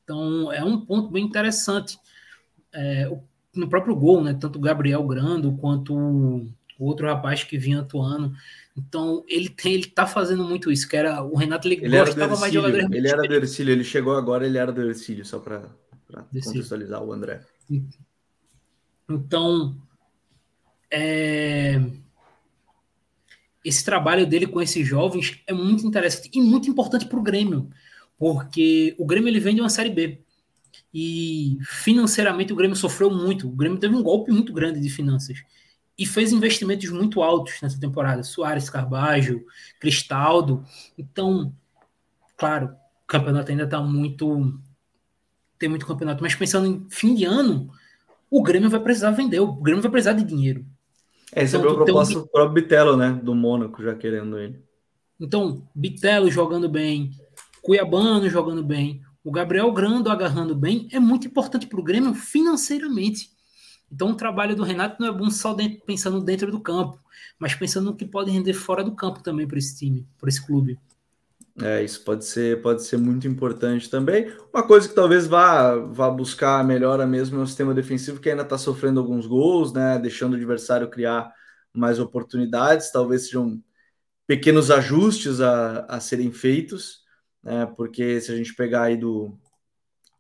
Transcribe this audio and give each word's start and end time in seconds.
Então 0.03 0.51
é 0.51 0.65
um 0.65 0.81
ponto 0.81 1.11
bem 1.11 1.23
interessante. 1.23 1.99
É, 2.73 3.11
no 3.55 3.69
próprio 3.69 3.95
gol, 3.95 4.25
né? 4.25 4.33
Tanto 4.33 4.57
o 4.57 4.63
Gabriel 4.63 5.07
Grando 5.07 5.53
quanto 5.59 5.95
o 5.95 6.49
outro 6.79 7.07
rapaz 7.07 7.45
que 7.45 7.59
vinha 7.59 7.81
atuando. 7.81 8.33
Então 8.75 9.23
ele 9.29 9.51
tem, 9.51 9.75
ele 9.75 9.87
tá 9.87 10.07
fazendo 10.07 10.45
muito 10.45 10.73
isso, 10.73 10.89
que 10.89 10.97
era 10.97 11.23
o 11.23 11.37
Renato 11.37 11.69
ele, 11.69 11.85
ele 11.85 11.99
gostava 11.99 12.37
mais 12.39 12.51
de 12.51 12.59
jogadores. 12.59 12.91
Ele 12.91 13.09
era 13.09 13.23
do 13.23 13.35
Ercílio, 13.35 13.73
ele 13.73 13.85
chegou 13.85 14.17
agora, 14.17 14.47
ele 14.47 14.57
era 14.57 14.73
do 14.73 14.81
Ercílio, 14.81 15.27
só 15.27 15.39
para 15.39 15.69
contextualizar 16.23 17.03
o 17.03 17.13
André. 17.13 17.41
Então, 19.09 19.77
é... 20.91 21.81
esse 23.65 23.85
trabalho 23.85 24.27
dele 24.27 24.47
com 24.47 24.61
esses 24.61 24.87
jovens 24.87 25.41
é 25.47 25.53
muito 25.53 25.87
interessante 25.87 26.31
e 26.33 26.41
muito 26.41 26.71
importante 26.71 27.07
para 27.07 27.19
o 27.19 27.23
Grêmio, 27.23 27.71
porque 28.19 28.95
o 28.99 29.05
Grêmio 29.05 29.29
ele 29.29 29.41
vem 29.41 29.55
de 29.55 29.61
uma 29.61 29.71
série 29.71 29.91
B 29.91 30.25
e 30.93 31.59
financeiramente 31.63 32.53
o 32.53 32.57
Grêmio 32.57 32.77
sofreu 32.77 33.11
muito. 33.11 33.49
O 33.49 33.53
Grêmio 33.57 33.79
teve 33.79 33.95
um 33.95 34.03
golpe 34.03 34.31
muito 34.31 34.53
grande 34.53 34.81
de 34.81 34.89
finanças 34.89 35.43
e 35.99 36.07
fez 36.07 36.33
investimentos 36.33 36.91
muito 36.91 37.23
altos 37.23 37.61
nessa 37.63 37.79
temporada. 37.79 38.23
Soares, 38.23 38.69
Carbajo, 38.69 39.45
Cristaldo. 39.81 40.65
Então, 40.99 41.55
claro, 42.37 42.67
o 42.67 43.07
campeonato 43.07 43.51
ainda 43.51 43.65
está 43.65 43.81
muito. 43.81 44.59
Tem 45.59 45.69
muito 45.69 45.87
campeonato, 45.87 46.23
mas 46.23 46.35
pensando 46.35 46.67
em 46.67 46.87
fim 46.91 47.15
de 47.15 47.25
ano, 47.25 47.71
o 48.31 48.43
Grêmio 48.43 48.69
vai 48.69 48.81
precisar 48.81 49.11
vender, 49.13 49.41
o 49.41 49.53
Grêmio 49.53 49.83
vai 49.83 49.91
precisar 49.91 50.13
de 50.13 50.25
dinheiro. 50.25 50.65
É, 51.33 51.45
então, 51.45 51.65
é 51.65 51.69
o 51.69 51.75
proposta 51.75 52.19
um... 52.19 52.23
do 52.23 52.29
próprio 52.29 52.55
Bitelo, 52.55 52.97
né? 52.97 53.13
Do 53.23 53.35
Mônaco, 53.35 53.83
já 53.83 53.95
querendo 53.95 54.39
ele. 54.39 54.63
Então, 55.19 55.67
Bitelo 55.75 56.31
jogando 56.31 56.69
bem, 56.69 57.11
Cuiabano 57.63 58.29
jogando 58.29 58.63
bem, 58.63 59.03
o 59.23 59.31
Gabriel 59.31 59.73
Grando 59.73 60.11
agarrando 60.11 60.55
bem, 60.55 60.89
é 60.93 61.01
muito 61.01 61.27
importante 61.27 61.67
para 61.67 61.81
o 61.81 61.83
Grêmio 61.83 62.15
financeiramente. 62.15 63.31
Então, 63.91 64.11
o 64.11 64.17
trabalho 64.17 64.55
do 64.55 64.63
Renato 64.63 65.01
não 65.01 65.09
é 65.09 65.13
bom 65.13 65.31
só 65.31 65.55
dentro, 65.55 65.81
pensando 65.87 66.21
dentro 66.21 66.51
do 66.51 66.61
campo, 66.61 66.99
mas 67.39 67.55
pensando 67.55 67.87
no 67.87 67.97
que 67.97 68.05
pode 68.05 68.31
render 68.31 68.53
fora 68.53 68.85
do 68.85 68.93
campo 68.93 69.23
também 69.23 69.47
para 69.47 69.59
esse 69.59 69.79
time, 69.79 70.07
para 70.19 70.29
esse 70.29 70.45
clube. 70.45 70.79
É, 71.63 71.85
isso 71.85 72.03
pode 72.03 72.25
ser, 72.25 72.61
pode 72.63 72.83
ser 72.83 72.97
muito 72.97 73.29
importante 73.29 73.89
também. 73.89 74.33
Uma 74.53 74.67
coisa 74.67 74.89
que 74.89 74.95
talvez 74.95 75.27
vá, 75.27 75.77
vá 75.77 76.11
buscar 76.11 76.59
a 76.59 76.65
melhora 76.65 77.07
mesmo 77.07 77.39
é 77.39 77.43
o 77.43 77.47
sistema 77.47 77.73
defensivo, 77.73 78.21
que 78.21 78.29
ainda 78.29 78.43
está 78.43 78.59
sofrendo 78.59 78.99
alguns 78.99 79.27
gols, 79.27 79.73
né? 79.73 79.99
Deixando 79.99 80.33
o 80.33 80.37
adversário 80.37 80.91
criar 80.91 81.33
mais 81.73 82.01
oportunidades. 82.01 82.91
Talvez 82.91 83.27
sejam 83.27 83.63
pequenos 84.27 84.71
ajustes 84.71 85.41
a, 85.41 85.81
a 85.89 86.01
serem 86.01 86.33
feitos, 86.33 87.05
né? 87.43 87.67
Porque 87.77 88.21
se 88.21 88.33
a 88.33 88.37
gente 88.37 88.55
pegar 88.55 88.83
aí 88.85 88.97
do 88.97 89.39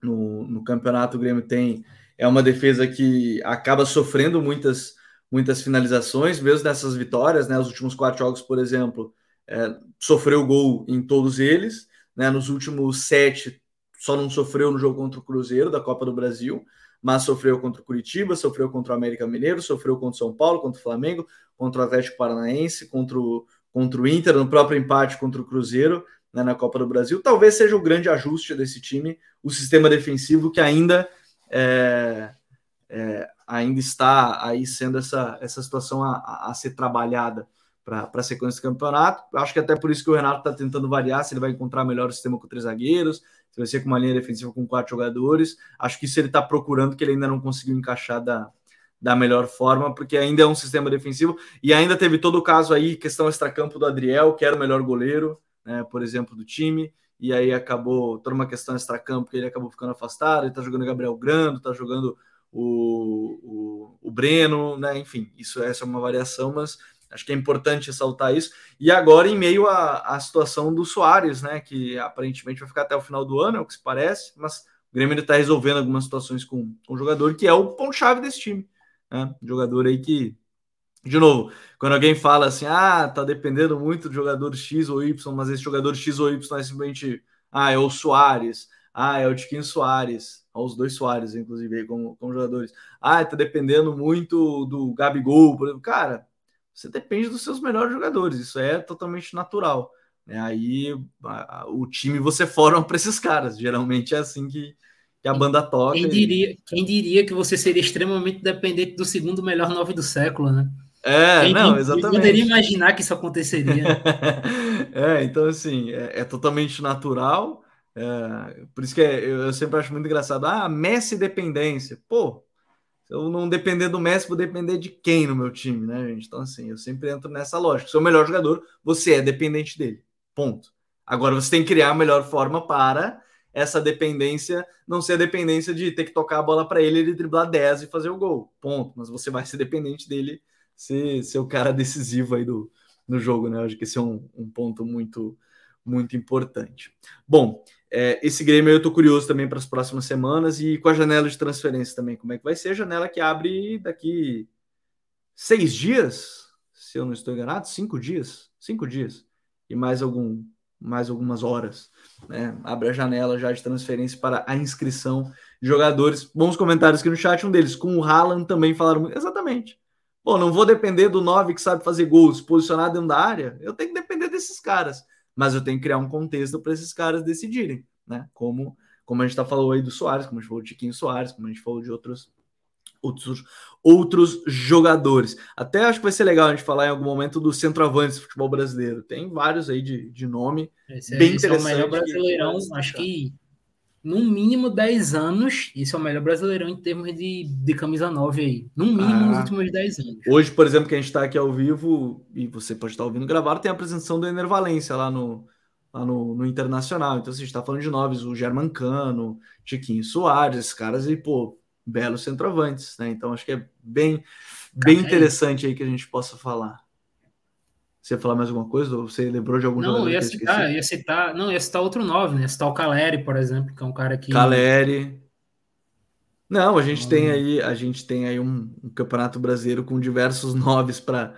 no, 0.01 0.47
no 0.47 0.63
campeonato, 0.63 1.17
o 1.17 1.21
Grêmio 1.21 1.43
tem 1.43 1.85
é 2.17 2.29
uma 2.29 2.43
defesa 2.43 2.87
que 2.87 3.43
acaba 3.43 3.85
sofrendo 3.85 4.41
muitas, 4.41 4.95
muitas 5.31 5.63
finalizações, 5.63 6.41
mesmo 6.41 6.65
nessas 6.65 6.95
vitórias, 6.95 7.49
né? 7.49 7.59
Os 7.59 7.69
últimos 7.69 7.95
quatro 7.95 8.21
jogos, 8.21 8.41
por 8.41 8.59
exemplo, 8.59 9.13
é, 9.49 9.77
sofreu 9.99 10.47
gol 10.47 10.85
em 10.89 11.03
todos 11.03 11.39
eles, 11.39 11.87
né? 12.17 12.31
Nos 12.31 12.49
últimos 12.49 13.07
sete, 13.07 13.61
só 13.99 14.17
não 14.17 14.29
sofreu 14.31 14.71
no 14.71 14.79
jogo 14.79 14.97
contra 14.97 15.21
o 15.21 15.23
Cruzeiro 15.23 15.71
da 15.71 15.81
Copa 15.81 16.05
do 16.05 16.13
Brasil, 16.13 16.65
mas 17.03 17.23
sofreu 17.23 17.61
contra 17.61 17.83
o 17.83 17.85
Curitiba, 17.85 18.35
sofreu 18.37 18.71
contra 18.71 18.93
o 18.93 18.97
América 18.97 19.27
Mineiro, 19.27 19.61
sofreu 19.61 19.97
contra 19.97 20.15
o 20.15 20.19
São 20.19 20.33
Paulo, 20.33 20.61
contra 20.61 20.81
o 20.81 20.83
Flamengo, 20.83 21.27
contra 21.57 21.83
o 21.83 21.85
Atlético 21.85 22.17
Paranaense, 22.17 22.89
contra 22.89 23.19
o, 23.19 23.47
contra 23.73 24.01
o 24.01 24.07
Inter, 24.07 24.37
no 24.37 24.49
próprio 24.49 24.79
empate 24.79 25.19
contra 25.19 25.41
o 25.41 25.45
Cruzeiro 25.45 26.05
né, 26.33 26.43
na 26.43 26.55
Copa 26.55 26.79
do 26.79 26.87
Brasil. 26.87 27.23
Talvez 27.23 27.55
seja 27.55 27.77
o 27.77 27.83
grande 27.83 28.09
ajuste 28.09 28.55
desse 28.55 28.81
time, 28.81 29.19
o 29.43 29.51
sistema 29.51 29.89
defensivo 29.91 30.51
que 30.51 30.61
ainda 30.61 31.09
é, 31.51 32.35
é, 32.89 33.29
ainda 33.47 33.81
está 33.81 34.47
aí 34.47 34.67
sendo 34.67 34.99
essa, 34.99 35.39
essa 35.41 35.63
situação 35.63 36.03
a, 36.03 36.49
a 36.49 36.55
ser 36.55 36.75
trabalhada 36.75 37.47
para 37.85 38.11
a 38.13 38.23
sequência 38.23 38.61
do 38.61 38.73
campeonato. 38.73 39.25
Acho 39.37 39.53
que 39.53 39.59
até 39.59 39.77
por 39.77 39.91
isso 39.91 40.03
que 40.03 40.11
o 40.11 40.15
Renato 40.15 40.39
está 40.39 40.53
tentando 40.53 40.89
variar, 40.89 41.25
se 41.25 41.35
ele 41.35 41.41
vai 41.41 41.51
encontrar 41.51 41.85
melhor 41.85 42.09
o 42.09 42.13
sistema 42.13 42.39
com 42.39 42.49
três 42.49 42.65
zagueiros, 42.65 43.19
se 43.51 43.59
vai 43.59 43.67
ser 43.67 43.81
com 43.81 43.87
uma 43.87 43.99
linha 43.99 44.15
defensiva 44.15 44.53
com 44.53 44.67
quatro 44.67 44.91
jogadores. 44.91 45.57
Acho 45.79 45.99
que 45.99 46.07
isso 46.07 46.19
ele 46.19 46.29
está 46.29 46.41
procurando, 46.41 46.97
que 46.97 47.05
ele 47.05 47.13
ainda 47.13 47.29
não 47.29 47.41
conseguiu 47.41 47.77
encaixar 47.77 48.23
da, 48.23 48.51
da 49.01 49.15
melhor 49.15 49.47
forma, 49.47 49.95
porque 49.95 50.17
ainda 50.17 50.43
é 50.43 50.47
um 50.47 50.55
sistema 50.55 50.89
defensivo. 50.89 51.37
E 51.63 51.75
ainda 51.75 51.97
teve 51.97 52.19
todo 52.19 52.39
o 52.39 52.43
caso 52.43 52.73
aí, 52.73 52.97
questão 52.97 53.29
extracampo 53.29 53.79
do 53.79 53.87
Adriel, 53.87 54.35
que 54.35 54.45
era 54.45 54.57
o 54.57 54.59
melhor 54.59 54.83
goleiro, 54.83 55.39
né, 55.65 55.85
por 55.85 56.03
exemplo, 56.03 56.35
do 56.35 56.45
time 56.45 56.93
e 57.25 57.33
aí 57.33 57.53
acabou 57.53 58.19
toda 58.19 58.35
uma 58.35 58.47
questão 58.47 58.77
extra-campo 58.77 59.31
que 59.31 59.37
ele 59.37 59.47
acabou 59.47 59.71
ficando 59.71 59.93
afastado, 59.93 60.45
ele 60.45 60.53
tá 60.53 60.63
jogando 60.63 60.85
Gabriel 60.85 61.17
Grando, 61.17 61.61
tá 61.61 61.73
jogando 61.73 62.19
o, 62.53 63.39
o, 63.43 63.99
o 64.03 64.11
Breno, 64.11 64.77
né? 64.79 64.99
Enfim, 64.99 65.33
isso 65.37 65.63
essa 65.63 65.85
é 65.85 65.87
uma 65.87 66.01
variação, 66.01 66.53
mas 66.53 66.79
acho 67.15 67.25
que 67.25 67.33
é 67.33 67.35
importante 67.35 67.87
ressaltar 67.87 68.35
isso. 68.35 68.51
E 68.79 68.91
agora, 68.91 69.29
em 69.29 69.39
meio 69.39 69.67
à, 69.67 70.17
à 70.17 70.21
situação 70.21 70.75
do 70.75 70.85
Soares, 70.85 71.43
né? 71.43 71.61
Que 71.61 71.99
aparentemente 71.99 72.61
vai 72.61 72.69
ficar 72.69 72.83
até 72.83 72.97
o 72.97 73.01
final 73.01 73.25
do 73.25 73.41
ano, 73.41 73.59
é 73.59 73.61
o 73.61 73.67
que 73.67 73.75
se 73.75 73.83
parece, 73.83 74.33
mas 74.37 74.67
o 74.93 74.95
Grêmio 74.95 75.19
está 75.19 75.37
resolvendo 75.37 75.79
algumas 75.79 76.05
situações 76.05 76.45
com, 76.45 76.75
com 76.87 76.95
o 76.95 76.99
jogador, 76.99 77.35
que 77.37 77.47
é 77.47 77.53
o 77.53 77.69
ponto-chave 77.69 78.21
desse 78.21 78.41
time. 78.41 78.69
Né? 79.11 79.35
Um 79.43 79.47
jogador 79.47 79.87
aí 79.87 79.99
que 79.99 80.37
de 81.05 81.19
novo, 81.19 81.53
quando 81.79 81.93
alguém 81.95 82.15
fala 82.15 82.47
assim, 82.47 82.67
ah, 82.67 83.09
tá 83.09 83.25
dependendo 83.25 83.79
muito 83.79 84.09
do 84.09 84.15
jogador 84.15 84.55
X 84.57 84.89
ou 84.89 85.03
Y, 85.05 85.35
mas 85.35 85.51
esse 85.51 85.63
jogador 85.63 85.95
X 85.95 86.19
ou 86.19 86.31
Y 86.31 86.59
é 86.59 86.63
simplesmente, 86.63 87.23
ah, 87.53 87.71
é 87.71 87.79
o 87.79 87.91
Soares, 87.91 88.69
ah, 88.93 89.19
é 89.21 89.29
o 89.29 89.35
Tiquinho 89.35 89.63
Soares, 89.63 90.47
os 90.55 90.77
dois 90.77 90.95
Soares, 90.95 91.35
inclusive, 91.35 91.85
como, 91.87 92.17
como 92.17 92.33
jogadores. 92.33 92.73
Ah, 93.01 93.25
tá 93.25 93.37
dependendo 93.37 93.97
muito 93.97 94.65
do 94.67 94.95
Gabigol, 94.95 95.57
por 95.57 95.67
exemplo. 95.67 95.83
Cara, 95.83 96.27
você 96.75 96.89
depende 96.89 97.29
dos 97.29 97.43
seus 97.43 97.61
melhores 97.61 97.93
jogadores, 97.93 98.39
isso 98.39 98.59
é 98.59 98.79
totalmente 98.79 99.35
natural. 99.35 99.91
Né? 100.27 100.41
Aí 100.41 100.95
a, 101.25 101.61
a, 101.61 101.67
o 101.67 101.87
time 101.87 102.19
você 102.19 102.47
forma 102.47 102.83
para 102.83 102.97
esses 102.97 103.19
caras, 103.21 103.57
geralmente 103.59 104.15
é 104.15 104.19
assim 104.19 104.49
que, 104.49 104.75
que 105.23 105.29
a 105.29 105.35
banda 105.35 105.63
toca. 105.63 105.95
Quem 105.95 106.09
diria, 106.09 106.51
e... 106.51 106.59
quem 106.67 106.85
diria 106.85 107.25
que 107.25 107.33
você 107.33 107.57
seria 107.57 107.81
extremamente 107.81 108.43
dependente 108.43 108.97
do 108.97 109.05
segundo 109.05 109.43
melhor 109.43 109.69
nove 109.69 109.95
do 109.95 110.03
século, 110.03 110.51
né? 110.51 110.69
É, 111.07 111.43
Quem 111.43 111.53
não, 111.53 111.77
exatamente. 111.77 112.17
poderia 112.17 112.45
imaginar 112.45 112.95
que 112.95 113.03
isso 113.03 113.13
aconteceria. 113.13 113.85
é, 114.91 115.23
então 115.23 115.45
assim, 115.45 115.93
é, 115.93 116.21
é 116.21 116.25
totalmente 116.25 116.81
natural. 116.81 117.63
É, 117.95 118.65
por 118.75 118.83
isso 118.83 118.95
que 118.95 119.03
eu, 119.03 119.43
eu, 119.43 119.53
sempre 119.53 119.79
acho 119.79 119.93
muito 119.93 120.07
engraçado. 120.07 120.47
Ah, 120.47 120.67
Messi 120.67 121.19
dependência. 121.19 121.99
Pô, 122.09 122.43
eu 123.15 123.31
não 123.31 123.49
depender 123.49 123.89
do 123.89 124.01
Messi, 124.01 124.29
vou 124.29 124.37
depender 124.37 124.79
de 124.79 124.89
quem 124.89 125.27
no 125.27 125.37
meu 125.37 125.51
time, 125.51 125.87
né, 125.87 126.09
gente? 126.09 126.27
Então, 126.27 126.41
assim, 126.41 126.71
eu 126.71 126.77
sempre 126.79 127.11
entro 127.11 127.31
nessa 127.31 127.59
lógica. 127.59 127.91
Se 127.91 127.97
o 127.97 128.01
melhor 128.01 128.27
jogador, 128.27 128.63
você 128.83 129.15
é 129.15 129.23
dependente 129.23 129.79
dele. 129.79 130.05
Ponto. 130.35 130.73
Agora 131.07 131.35
você 131.35 131.51
tem 131.51 131.63
que 131.63 131.69
criar 131.69 131.91
a 131.91 131.95
melhor 131.95 132.25
forma 132.29 132.67
para 132.67 133.23
essa 133.53 133.81
dependência 133.81 134.67
não 134.87 135.01
ser 135.01 135.15
a 135.15 135.17
dependência 135.17 135.73
de 135.73 135.93
ter 135.93 136.05
que 136.05 136.13
tocar 136.13 136.41
a 136.41 136.43
bola 136.43 136.67
para 136.69 136.83
ele, 136.83 136.99
ele 136.99 137.15
driblar 137.15 137.49
10 137.49 137.83
e 137.83 137.87
fazer 137.87 138.11
o 138.11 138.17
gol. 138.17 138.53
Ponto. 138.61 138.93
Mas 138.97 139.09
você 139.09 139.31
vai 139.31 139.47
ser 139.47 139.57
dependente 139.57 140.09
dele 140.09 140.43
ser, 140.77 141.23
ser 141.23 141.39
o 141.39 141.47
cara 141.47 141.73
decisivo 141.73 142.35
aí 142.35 142.45
do, 142.45 142.71
no 143.07 143.19
jogo, 143.19 143.49
né? 143.49 143.65
acho 143.65 143.77
que 143.77 143.85
esse 143.85 143.99
é 143.99 144.01
um, 144.01 144.29
um 144.35 144.51
ponto 144.51 144.85
muito, 144.85 145.39
muito 145.85 146.17
importante. 146.17 146.93
Bom, 147.27 147.65
é, 147.91 148.19
esse 148.27 148.43
Grêmio 148.43 148.73
eu 148.73 148.83
tô 148.83 148.91
curioso 148.91 149.27
também 149.27 149.49
para 149.49 149.59
as 149.59 149.67
próximas 149.67 150.05
semanas 150.05 150.61
e 150.61 150.79
com 150.79 150.89
a 150.89 150.95
janela 150.95 151.29
de 151.29 151.39
transferência 151.39 151.95
também, 151.95 152.17
como 152.17 152.33
é 152.33 152.39
que 152.39 152.45
vai 152.45 152.57
ser? 152.57 152.71
A 152.71 152.75
janela 152.75 153.09
que 153.09 153.21
abre 153.21 153.79
daqui 153.79 154.49
seis 155.35 155.73
dias, 155.73 156.49
se 156.73 156.99
eu 156.99 157.05
não 157.05 157.13
estou 157.13 157.35
enganado, 157.35 157.69
cinco 157.69 157.99
dias, 157.99 158.51
cinco 158.59 158.87
dias 158.87 159.25
e 159.69 159.77
mais 159.77 160.03
algum 160.03 160.45
mais 160.81 161.09
algumas 161.09 161.43
horas. 161.43 161.91
Né? 162.29 162.59
Abre 162.63 162.91
a 162.91 162.93
janela 162.93 163.39
já 163.39 163.51
de 163.51 163.63
transferência 163.63 164.19
para 164.19 164.45
a 164.47 164.55
inscrição 164.55 165.33
de 165.61 165.67
jogadores. 165.67 166.25
Bons 166.25 166.57
comentários 166.57 167.01
aqui 167.01 167.09
no 167.09 167.17
chat, 167.17 167.47
um 167.47 167.51
deles 167.51 167.75
com 167.75 167.97
o 167.97 168.05
Haaland 168.05 168.47
também 168.47 168.75
falaram 168.75 169.01
muito. 169.03 169.17
Exatamente. 169.17 169.79
Pô, 170.23 170.37
não 170.37 170.53
vou 170.53 170.67
depender 170.67 171.09
do 171.09 171.21
9 171.21 171.55
que 171.55 171.61
sabe 171.61 171.85
fazer 171.85 172.05
gols, 172.07 172.41
posicionado 172.41 172.95
dentro 172.95 173.09
da 173.09 173.19
área. 173.19 173.57
Eu 173.61 173.73
tenho 173.73 173.95
que 173.95 174.01
depender 174.01 174.29
desses 174.29 174.61
caras. 174.61 175.03
Mas 175.35 175.55
eu 175.55 175.63
tenho 175.63 175.79
que 175.79 175.85
criar 175.85 175.99
um 175.99 176.09
contexto 176.09 176.61
para 176.61 176.73
esses 176.73 176.93
caras 176.93 177.23
decidirem, 177.23 177.85
né? 178.07 178.29
Como, 178.33 178.77
como 179.05 179.23
a 179.23 179.27
gente 179.27 179.37
tá 179.37 179.45
falou 179.45 179.73
aí 179.73 179.83
do 179.83 179.91
Soares, 179.91 180.27
como 180.27 180.39
a 180.39 180.43
gente 180.43 180.49
falou 180.49 180.63
de 180.63 180.69
Tiquinho 180.69 180.95
Soares, 180.95 181.33
como 181.33 181.47
a 181.47 181.51
gente 181.51 181.63
falou 181.63 181.83
de 181.83 181.91
outros, 181.91 182.31
outros, 183.03 183.45
outros 183.83 184.43
jogadores. 184.47 185.37
Até 185.57 185.85
acho 185.85 185.99
que 185.99 186.05
vai 186.05 186.13
ser 186.13 186.25
legal 186.25 186.49
a 186.49 186.51
gente 186.51 186.65
falar 186.65 186.87
em 186.87 186.91
algum 186.91 187.05
momento 187.05 187.41
do 187.41 187.53
centroavante 187.53 188.15
do 188.15 188.23
futebol 188.23 188.49
brasileiro. 188.49 189.03
Tem 189.03 189.29
vários 189.29 189.69
aí 189.69 189.83
de, 189.83 190.09
de 190.11 190.27
nome. 190.27 190.71
Esse, 190.89 191.17
bem 191.17 191.35
esse 191.35 191.47
interessante. 191.47 191.71
É 191.71 191.75
o 191.75 191.77
melhor 191.77 191.91
brasileirão, 191.91 192.59
acho 192.75 192.95
que 192.95 193.35
no 194.05 194.23
mínimo 194.23 194.69
10 194.69 195.15
anos, 195.15 195.73
esse 195.75 195.95
é 195.95 195.99
o 195.99 196.01
melhor 196.01 196.23
brasileirão 196.23 196.69
em 196.69 196.77
termos 196.77 197.15
de, 197.15 197.45
de 197.45 197.75
camisa 197.75 198.11
9 198.11 198.43
aí. 198.43 198.71
No 198.77 198.85
mínimo 198.85 199.25
ah, 199.25 199.27
nos 199.29 199.39
últimos 199.39 199.73
10 199.73 199.99
anos. 200.01 200.17
Hoje, 200.29 200.51
por 200.51 200.67
exemplo, 200.67 200.87
que 200.87 200.95
a 200.95 200.99
gente 200.99 201.07
está 201.07 201.25
aqui 201.25 201.39
ao 201.39 201.51
vivo, 201.51 202.23
e 202.35 202.47
você 202.47 202.75
pode 202.75 202.93
estar 202.93 203.05
ouvindo 203.05 203.27
gravar, 203.27 203.59
tem 203.59 203.71
a 203.71 203.75
apresentação 203.75 204.21
do 204.21 204.27
Ener 204.27 204.47
Valência 204.47 204.95
lá 204.95 205.11
no, 205.11 205.47
lá 205.91 206.05
no, 206.05 206.35
no 206.35 206.45
Internacional. 206.45 207.19
Então, 207.19 207.31
assim, 207.31 207.39
a 207.39 207.47
gente 207.47 207.49
está 207.49 207.63
falando 207.63 207.81
de 207.81 207.89
noves, 207.89 208.25
o 208.25 208.35
Germancano, 208.35 209.41
Chiquinho 209.65 210.05
Soares, 210.05 210.59
esses 210.59 210.75
caras, 210.75 211.09
e, 211.09 211.17
pô, 211.17 211.59
belos 211.87 212.23
centroavantes, 212.23 212.97
né? 212.99 213.09
Então, 213.09 213.33
acho 213.33 213.47
que 213.47 213.53
é 213.53 213.67
bem, 213.83 214.23
bem 214.75 214.99
interessante 214.99 215.67
aí 215.67 215.75
que 215.75 215.83
a 215.83 215.89
gente 215.89 216.07
possa 216.09 216.37
falar. 216.37 216.84
Você 218.05 218.13
ia 218.13 218.21
falar 218.21 218.35
mais 218.35 218.51
alguma 218.51 218.69
coisa? 218.69 218.95
Ou 218.99 219.09
você 219.09 219.31
lembrou 219.31 219.59
de 219.59 219.65
algum 219.65 219.81
não? 219.81 220.07
Ia 220.07 220.21
citar, 220.21 220.71
ia 220.71 220.83
citar, 220.83 221.35
não, 221.35 221.51
ia 221.51 221.59
citar 221.59 221.81
outro 221.81 222.05
nove, 222.05 222.35
né? 222.35 222.43
Ia 222.43 222.49
citar 222.49 222.69
o 222.69 222.75
Caleri, 222.75 223.25
por 223.25 223.35
exemplo, 223.35 223.75
que 223.75 223.83
é 223.83 223.87
um 223.87 223.95
cara 223.95 224.19
que. 224.19 224.31
Caleri. 224.31 225.19
Não, 226.47 226.77
a 226.77 226.83
gente 226.83 227.09
tem 227.09 227.31
aí, 227.31 227.63
a 227.63 227.75
gente 227.75 228.07
tem 228.07 228.27
aí 228.27 228.39
um, 228.39 228.71
um 228.85 228.91
campeonato 228.91 229.41
brasileiro 229.41 229.83
com 229.83 229.99
diversos 229.99 230.53
noves 230.55 231.01
para 231.01 231.33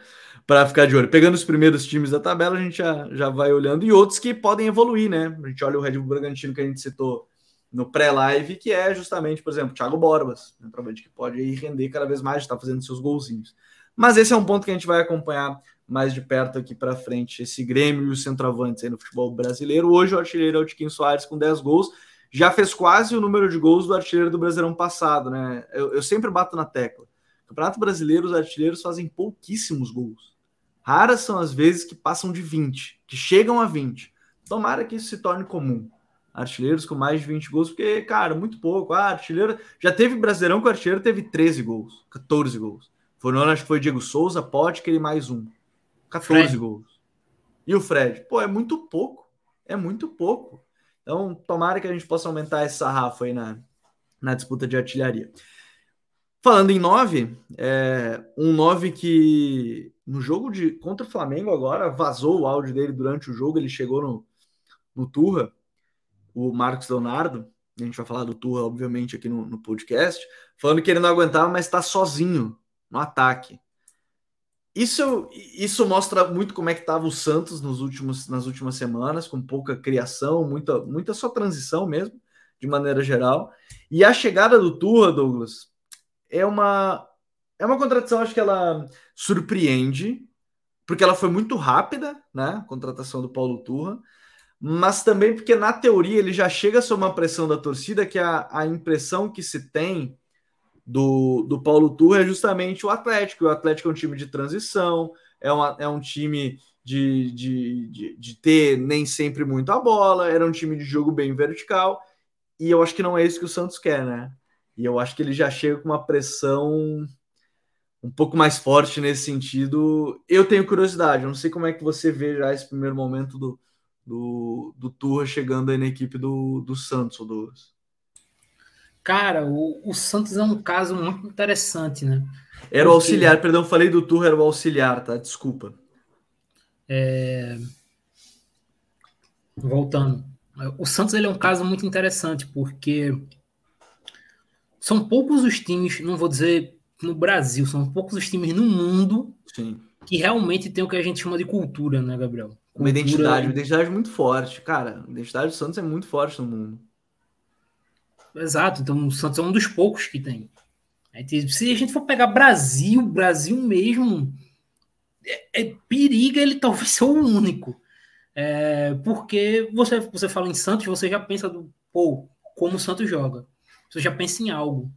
para 0.45 0.67
ficar 0.67 0.87
de 0.87 0.97
olho. 0.97 1.09
Pegando 1.09 1.35
os 1.35 1.45
primeiros 1.45 1.87
times 1.87 2.11
da 2.11 2.19
tabela, 2.19 2.57
a 2.57 2.61
gente 2.61 2.79
já, 2.79 3.09
já 3.13 3.29
vai 3.29 3.53
olhando 3.53 3.85
e 3.85 3.93
outros 3.93 4.19
que 4.19 4.35
podem 4.35 4.67
evoluir, 4.67 5.09
né? 5.09 5.37
A 5.45 5.49
gente 5.49 5.65
olha 5.65 5.79
o 5.79 5.81
Red 5.81 5.93
Bull 5.93 6.09
Bragantino 6.09 6.53
que 6.53 6.61
a 6.61 6.67
gente 6.67 6.81
citou 6.81 7.29
no 7.73 7.93
pré-live, 7.93 8.57
que 8.57 8.73
é 8.73 8.93
justamente, 8.93 9.41
por 9.41 9.53
exemplo, 9.53 9.75
Thiago 9.75 9.97
Borbas, 9.97 10.57
né? 10.61 10.69
que 10.95 11.09
pode 11.11 11.39
aí 11.39 11.55
render 11.55 11.89
cada 11.91 12.07
vez 12.07 12.23
mais, 12.23 12.43
está 12.43 12.59
fazendo 12.59 12.85
seus 12.85 13.01
golzinhos. 13.01 13.55
Mas 13.95 14.17
esse 14.17 14.33
é 14.33 14.37
um 14.37 14.45
ponto 14.45 14.65
que 14.65 14.71
a 14.71 14.75
gente 14.75 14.87
vai 14.87 15.01
acompanhar 15.01 15.59
mais 15.89 16.13
de 16.13 16.21
perto 16.21 16.59
aqui 16.59 16.75
para 16.75 16.97
frente, 16.97 17.43
esse 17.43 17.65
Grêmio 17.65 18.07
e 18.07 18.11
os 18.11 18.23
centroavantes 18.23 18.83
aí 18.83 18.91
no 18.91 18.99
futebol 18.99 19.31
brasileiro. 19.31 19.91
Hoje 19.91 20.15
o 20.15 20.19
artilheiro 20.19 20.59
é 20.59 20.61
o 20.61 20.65
Tiquinho 20.65 20.91
Soares 20.91 21.25
com 21.25 21.39
10 21.39 21.61
gols, 21.61 21.91
já 22.31 22.51
fez 22.51 22.75
quase 22.75 23.17
o 23.17 23.21
número 23.21 23.49
de 23.49 23.59
gols 23.59 23.87
do 23.87 23.95
artilheiro 23.95 24.31
do 24.31 24.39
Brasileirão 24.39 24.75
passado, 24.75 25.31
né? 25.31 25.65
Eu, 25.73 25.95
eu 25.95 26.03
sempre 26.03 26.31
bato 26.31 26.57
na 26.57 26.65
tecla. 26.65 27.05
No 27.05 27.49
Campeonato 27.49 27.79
Brasileiro, 27.79 28.27
os 28.27 28.35
artilheiros 28.35 28.83
fazem 28.83 29.07
pouquíssimos 29.07 29.91
gols. 29.93 30.37
Raras 30.83 31.21
são 31.21 31.39
as 31.39 31.53
vezes 31.53 31.85
que 31.85 31.95
passam 31.95 32.33
de 32.33 32.43
20, 32.43 33.01
que 33.07 33.17
chegam 33.17 33.61
a 33.61 33.65
20. 33.65 34.13
Tomara 34.49 34.85
que 34.85 34.97
isso 34.97 35.09
se 35.09 35.19
torne 35.19 35.45
comum. 35.45 35.89
Artilheiros 36.35 36.85
com 36.85 36.95
mais 36.95 37.21
de 37.21 37.27
20 37.27 37.51
gols, 37.51 37.69
porque, 37.71 38.03
cara, 38.03 38.35
muito 38.35 38.61
pouco. 38.61 38.93
Ah, 38.93 39.07
artilheiro. 39.07 39.59
Já 39.81 39.91
teve 39.91 40.17
Brasileirão 40.17 40.61
que 40.61 40.67
o 40.67 40.71
artilheiro 40.71 41.01
teve 41.01 41.23
13 41.23 41.63
gols, 41.63 42.05
14 42.11 42.59
gols. 42.59 42.91
Foi 43.19 43.33
no 43.33 43.41
ano, 43.41 43.53
acho 43.53 43.63
que 43.63 43.69
foi 43.69 43.81
Diego 43.81 44.01
Souza, 44.01 44.43
Potker 44.43 44.93
e 44.93 44.99
mais 44.99 45.31
um. 45.31 45.47
14 46.11 46.27
Fred. 46.27 46.57
gols. 46.57 47.01
E 47.67 47.75
o 47.75 47.81
Fred? 47.81 48.27
Pô, 48.29 48.41
é 48.41 48.47
muito 48.47 48.87
pouco. 48.89 49.29
É 49.67 49.75
muito 49.77 50.09
pouco. 50.09 50.65
Então, 51.03 51.35
tomara 51.35 51.81
que 51.81 51.87
a 51.87 51.93
gente 51.93 52.07
possa 52.07 52.29
aumentar 52.29 52.65
esse 52.65 52.79
sarrafo 52.79 53.25
aí 53.25 53.33
na, 53.33 53.59
na 54.21 54.35
disputa 54.35 54.67
de 54.67 54.77
artilharia. 54.77 55.31
Falando 56.43 56.71
em 56.71 56.79
9, 56.79 57.37
é, 57.59 58.25
um 58.37 58.53
9 58.53 58.93
que 58.93 59.93
no 60.07 60.21
jogo 60.21 60.51
de 60.51 60.73
contra 60.73 61.05
o 61.07 61.11
Flamengo 61.11 61.53
agora 61.53 61.91
vazou 61.91 62.41
o 62.41 62.47
áudio 62.47 62.73
dele 62.73 62.93
durante 62.93 63.31
o 63.31 63.35
jogo, 63.35 63.59
ele 63.59 63.69
chegou 63.69 64.01
no, 64.01 64.27
no 64.95 65.09
Turra, 65.09 65.53
o 66.33 66.53
Marcos 66.53 66.89
Leonardo, 66.89 67.51
a 67.81 67.85
gente 67.85 67.97
vai 67.97 68.07
falar 68.07 68.25
do 68.25 68.35
Turra, 68.35 68.63
obviamente, 68.63 69.17
aqui 69.17 69.29
no, 69.29 69.45
no 69.45 69.59
podcast, 69.59 70.25
falando 70.57 70.81
que 70.81 70.91
ele 70.91 71.01
não 71.01 71.09
aguentava, 71.09 71.49
mas 71.49 71.67
está 71.67 71.83
sozinho 71.83 72.57
no 72.91 72.99
ataque. 72.99 73.61
Isso, 74.77 75.31
isso 75.33 75.87
mostra 75.87 76.29
muito 76.29 76.53
como 76.53 76.69
é 76.69 76.75
que 76.75 76.83
estava 76.83 77.07
o 77.07 77.11
Santos 77.11 77.63
nos 77.63 77.81
últimos, 77.81 78.29
nas 78.29 78.45
últimas 78.45 78.75
semanas, 78.75 79.27
com 79.27 79.41
pouca 79.41 79.75
criação, 79.75 80.47
muita, 80.47 80.81
muita 80.85 81.15
só 81.15 81.31
transição 81.31 81.87
mesmo, 81.87 82.21
de 82.61 82.67
maneira 82.67 83.03
geral. 83.03 83.51
E 83.91 84.05
a 84.05 84.13
chegada 84.13 84.59
do 84.59 84.79
Turra, 84.79 85.11
Douglas, 85.11 85.71
é 86.29 86.45
uma, 86.45 87.09
é 87.59 87.65
uma 87.65 87.79
contratação, 87.79 88.21
acho 88.21 88.35
que 88.35 88.41
ela 88.41 88.87
surpreende, 89.15 90.21
porque 90.87 91.03
ela 91.03 91.15
foi 91.15 91.31
muito 91.31 91.57
rápida, 91.57 92.15
né? 92.35 92.59
A 92.59 92.67
contratação 92.67 93.23
do 93.23 93.31
Paulo 93.31 93.65
Turra, 93.65 93.99
mas 94.61 95.03
também 95.03 95.35
porque, 95.35 95.55
na 95.55 95.73
teoria, 95.73 96.19
ele 96.19 96.35
já 96.35 96.51
chega 96.51 96.83
sob 96.83 97.03
uma 97.03 97.15
pressão 97.15 97.49
da 97.49 97.57
torcida, 97.57 98.05
que 98.05 98.19
a, 98.19 98.47
a 98.51 98.67
impressão 98.67 99.33
que 99.33 99.43
se 99.43 99.71
tem 99.71 100.19
do, 100.87 101.43
do 101.49 101.61
Paulo 101.61 101.97
Turra 101.97 102.21
é 102.21 102.27
justamente 102.27 102.87
o 102.87 102.91
Atlético. 102.91 103.47
O 103.47 103.49
Atlético 103.49 103.89
é 103.89 103.91
um 103.91 103.95
time 103.95 104.17
de 104.17 104.27
transição, 104.29 105.13
é, 105.41 105.53
uma, 105.53 105.77
é 105.81 105.89
um 105.89 106.01
time 106.01 106.59
de, 106.85 107.33
de, 107.33 107.89
de, 107.89 108.17
de, 108.17 108.35
ter 108.41 108.79
nem 108.79 109.05
sempre 109.05 109.45
muito 109.45 109.73
a 109.73 109.81
bola, 109.81 110.29
era 110.29 110.47
um 110.47 110.53
time 110.53 110.77
de 110.77 110.85
jogo 110.85 111.11
bem 111.11 111.35
vertical, 111.35 112.01
e 112.61 112.71
eu 112.71 112.83
acho 112.83 112.95
que 112.95 113.03
não 113.03 113.19
é 113.19 113.25
isso 113.25 113.41
que 113.41 113.45
o 113.45 113.49
Santos 113.49 113.79
quer, 113.79 114.05
né? 114.07 114.33
E 114.77 114.85
eu 114.85 114.99
acho 114.99 115.17
que 115.17 115.23
ele 115.23 115.33
já 115.33 115.51
chega 115.51 115.79
com 115.79 115.89
uma 115.89 116.07
pressão 116.07 117.07
um 118.03 118.11
pouco 118.11 118.37
mais 118.37 118.59
forte 118.59 119.01
nesse 119.01 119.25
sentido. 119.25 120.23
Eu 120.29 120.47
tenho 120.47 120.67
curiosidade, 120.67 121.25
eu 121.25 121.29
não 121.29 121.35
sei 121.35 121.51
como 121.51 121.67
é 121.67 121.73
que 121.73 121.83
você 121.85 122.13
vê 122.13 122.37
já 122.37 122.53
esse 122.55 122.69
primeiro 122.69 122.95
momento 122.95 123.39
do, 123.39 123.59
do, 124.07 124.75
do 124.77 124.91
Turra 124.91 125.27
chegando 125.27 125.71
aí 125.71 125.79
na 125.79 125.87
equipe 125.87 126.19
do, 126.19 126.61
do 126.61 126.77
Santos, 126.77 127.19
Douglas. 127.19 127.76
Cara, 129.07 129.47
o, 129.47 129.81
o 129.89 129.95
Santos 129.95 130.37
é 130.37 130.43
um 130.43 130.61
caso 130.61 130.97
muito 130.97 131.29
interessante, 131.29 132.05
né? 132.05 132.27
Era 132.73 132.89
o 132.89 132.93
auxiliar, 132.93 133.41
perdão, 133.41 133.65
falei 133.65 133.89
do 133.89 134.03
Turra, 134.03 134.27
era 134.27 134.37
o 134.37 134.43
auxiliar, 134.43 135.05
tá? 135.05 135.17
Desculpa. 135.17 135.73
É... 136.89 137.57
Voltando. 139.57 140.25
O 140.77 140.85
Santos 140.85 141.15
ele 141.15 141.25
é 141.25 141.29
um 141.29 141.39
caso 141.39 141.65
muito 141.65 141.87
interessante, 141.87 142.49
porque 142.49 143.17
são 144.81 145.09
poucos 145.09 145.45
os 145.45 145.61
times, 145.61 146.01
não 146.01 146.17
vou 146.17 146.29
dizer 146.29 146.77
no 147.01 147.15
Brasil, 147.15 147.65
são 147.65 147.89
poucos 147.89 148.15
os 148.15 148.29
times 148.29 148.53
no 148.55 148.65
mundo 148.65 149.33
Sim. 149.55 149.79
que 150.05 150.17
realmente 150.17 150.69
tem 150.69 150.83
o 150.83 150.89
que 150.89 150.97
a 150.97 151.03
gente 151.03 151.23
chama 151.23 151.39
de 151.39 151.45
cultura, 151.45 152.03
né, 152.03 152.17
Gabriel? 152.17 152.49
Cultura... 152.49 152.61
Uma 152.75 152.91
identidade, 152.91 153.47
uma 153.47 153.53
identidade 153.53 153.89
muito 153.89 154.11
forte. 154.11 154.61
Cara, 154.63 155.05
a 155.07 155.11
identidade 155.13 155.53
do 155.53 155.55
Santos 155.55 155.79
é 155.79 155.83
muito 155.83 156.09
forte 156.09 156.43
no 156.43 156.49
mundo. 156.49 156.81
Exato, 158.37 158.83
então 158.83 159.07
o 159.07 159.11
Santos 159.11 159.39
é 159.39 159.43
um 159.43 159.53
dos 159.53 159.67
poucos 159.67 160.07
que 160.07 160.21
tem. 160.21 160.49
Se 161.29 161.73
a 161.73 161.75
gente 161.75 161.93
for 161.93 162.03
pegar 162.03 162.27
Brasil, 162.27 163.01
Brasil 163.01 163.57
mesmo, 163.57 164.35
é, 165.25 165.63
é 165.63 165.75
periga 165.89 166.41
ele 166.41 166.57
talvez 166.57 166.91
ser 166.93 167.05
o 167.05 167.13
único. 167.13 167.81
É, 168.35 168.95
porque 169.03 169.71
você, 169.73 169.99
você 169.99 170.29
fala 170.29 170.49
em 170.49 170.55
Santos, 170.55 170.87
você 170.87 171.09
já 171.09 171.19
pensa 171.19 171.49
do 171.49 171.73
pô, 171.91 172.29
como 172.55 172.77
o 172.77 172.81
Santos 172.81 173.09
joga. 173.09 173.47
Você 173.91 174.01
já 174.01 174.13
pensa 174.13 174.43
em 174.43 174.51
algo. 174.51 174.93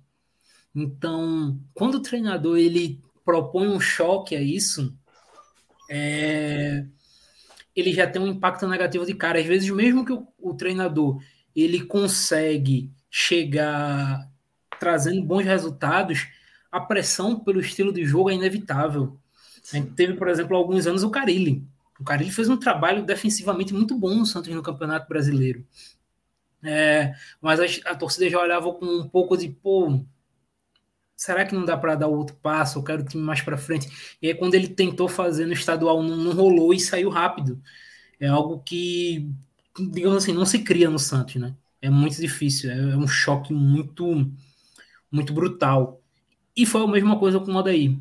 Então, 0.75 1.58
quando 1.73 1.95
o 1.95 2.02
treinador 2.02 2.58
ele 2.58 3.02
propõe 3.23 3.67
um 3.67 3.80
choque 3.80 4.36
a 4.36 4.41
isso, 4.41 4.93
é, 5.89 6.86
ele 7.73 7.93
já 7.93 8.06
tem 8.06 8.21
um 8.21 8.28
impacto 8.28 8.67
negativo 8.67 9.06
de 9.06 9.13
cara. 9.13 9.39
Às 9.39 9.45
vezes, 9.45 9.69
mesmo 9.69 10.06
que 10.06 10.12
o, 10.12 10.28
o 10.38 10.54
treinador 10.54 11.21
ele 11.56 11.86
consegue 11.86 12.91
chegar 13.10 14.30
trazendo 14.80 15.24
bons 15.24 15.43
resultados, 15.43 16.28
a 16.72 16.80
pressão 16.80 17.39
pelo 17.39 17.60
estilo 17.60 17.91
de 17.91 18.06
jogo 18.06 18.30
é 18.30 18.34
inevitável. 18.34 19.19
A 19.72 19.76
gente 19.76 19.91
teve, 19.91 20.13
por 20.13 20.28
exemplo, 20.28 20.56
há 20.56 20.60
alguns 20.60 20.88
anos 20.88 21.04
o 21.04 21.10
Carilli. 21.10 21.67
O 22.00 22.04
Carilli 22.04 22.32
fez 22.32 22.50
um 22.50 22.58
trabalho 22.58 23.06
defensivamente 23.06 23.74
muito 23.74 23.98
bom 23.98 24.15
no 24.15 24.26
Santos 24.26 24.54
no 24.54 24.63
Campeonato 24.63 25.08
Brasileiro. 25.08 25.65
É, 26.63 27.13
mas 27.41 27.60
a, 27.60 27.91
a, 27.91 27.95
torcida 27.95 28.29
já 28.29 28.40
olhava 28.40 28.73
com 28.73 28.86
um 28.86 29.08
pouco 29.08 29.38
de, 29.38 29.50
pô, 29.50 30.04
será 31.15 31.46
que 31.46 31.54
não 31.56 31.65
dá 31.65 31.77
para 31.77 31.96
dar 31.96 32.08
outro 32.08 32.36
passo? 32.38 32.79
Eu 32.79 32.84
quero 32.84 33.02
o 33.02 33.06
time 33.06 33.23
mais 33.23 33.42
para 33.42 33.58
frente. 33.58 33.90
E 34.21 34.27
aí, 34.27 34.36
quando 34.36 34.56
ele 34.56 34.67
tentou 34.69 35.08
fazer 35.08 35.46
no 35.46 35.54
estadual, 35.54 36.02
não, 36.04 36.17
não 36.17 36.34
rolou 36.34 36.73
e 36.73 36.79
saiu 36.79 37.10
rápido. 37.10 37.62
É 38.19 38.27
algo 38.27 38.60
que, 38.63 39.29
digamos 39.92 40.17
assim, 40.23 40.34
não 40.34 40.46
se 40.46 40.60
cria 40.60 40.90
no 40.90 41.00
Santos, 41.00 41.36
né? 41.36 41.56
É 41.82 41.90
muito 41.90 42.19
difícil, 42.19 42.69
é, 42.71 42.77
é 42.77 42.98
um 42.98 43.08
choque 43.08 43.54
muito, 43.54 44.30
muito 45.12 45.34
brutal. 45.34 46.02
E 46.56 46.65
foi 46.65 46.84
a 46.84 46.88
mesma 46.88 47.17
coisa 47.17 47.40
com 47.40 47.52
o 47.52 47.56
Odaí. 47.56 47.98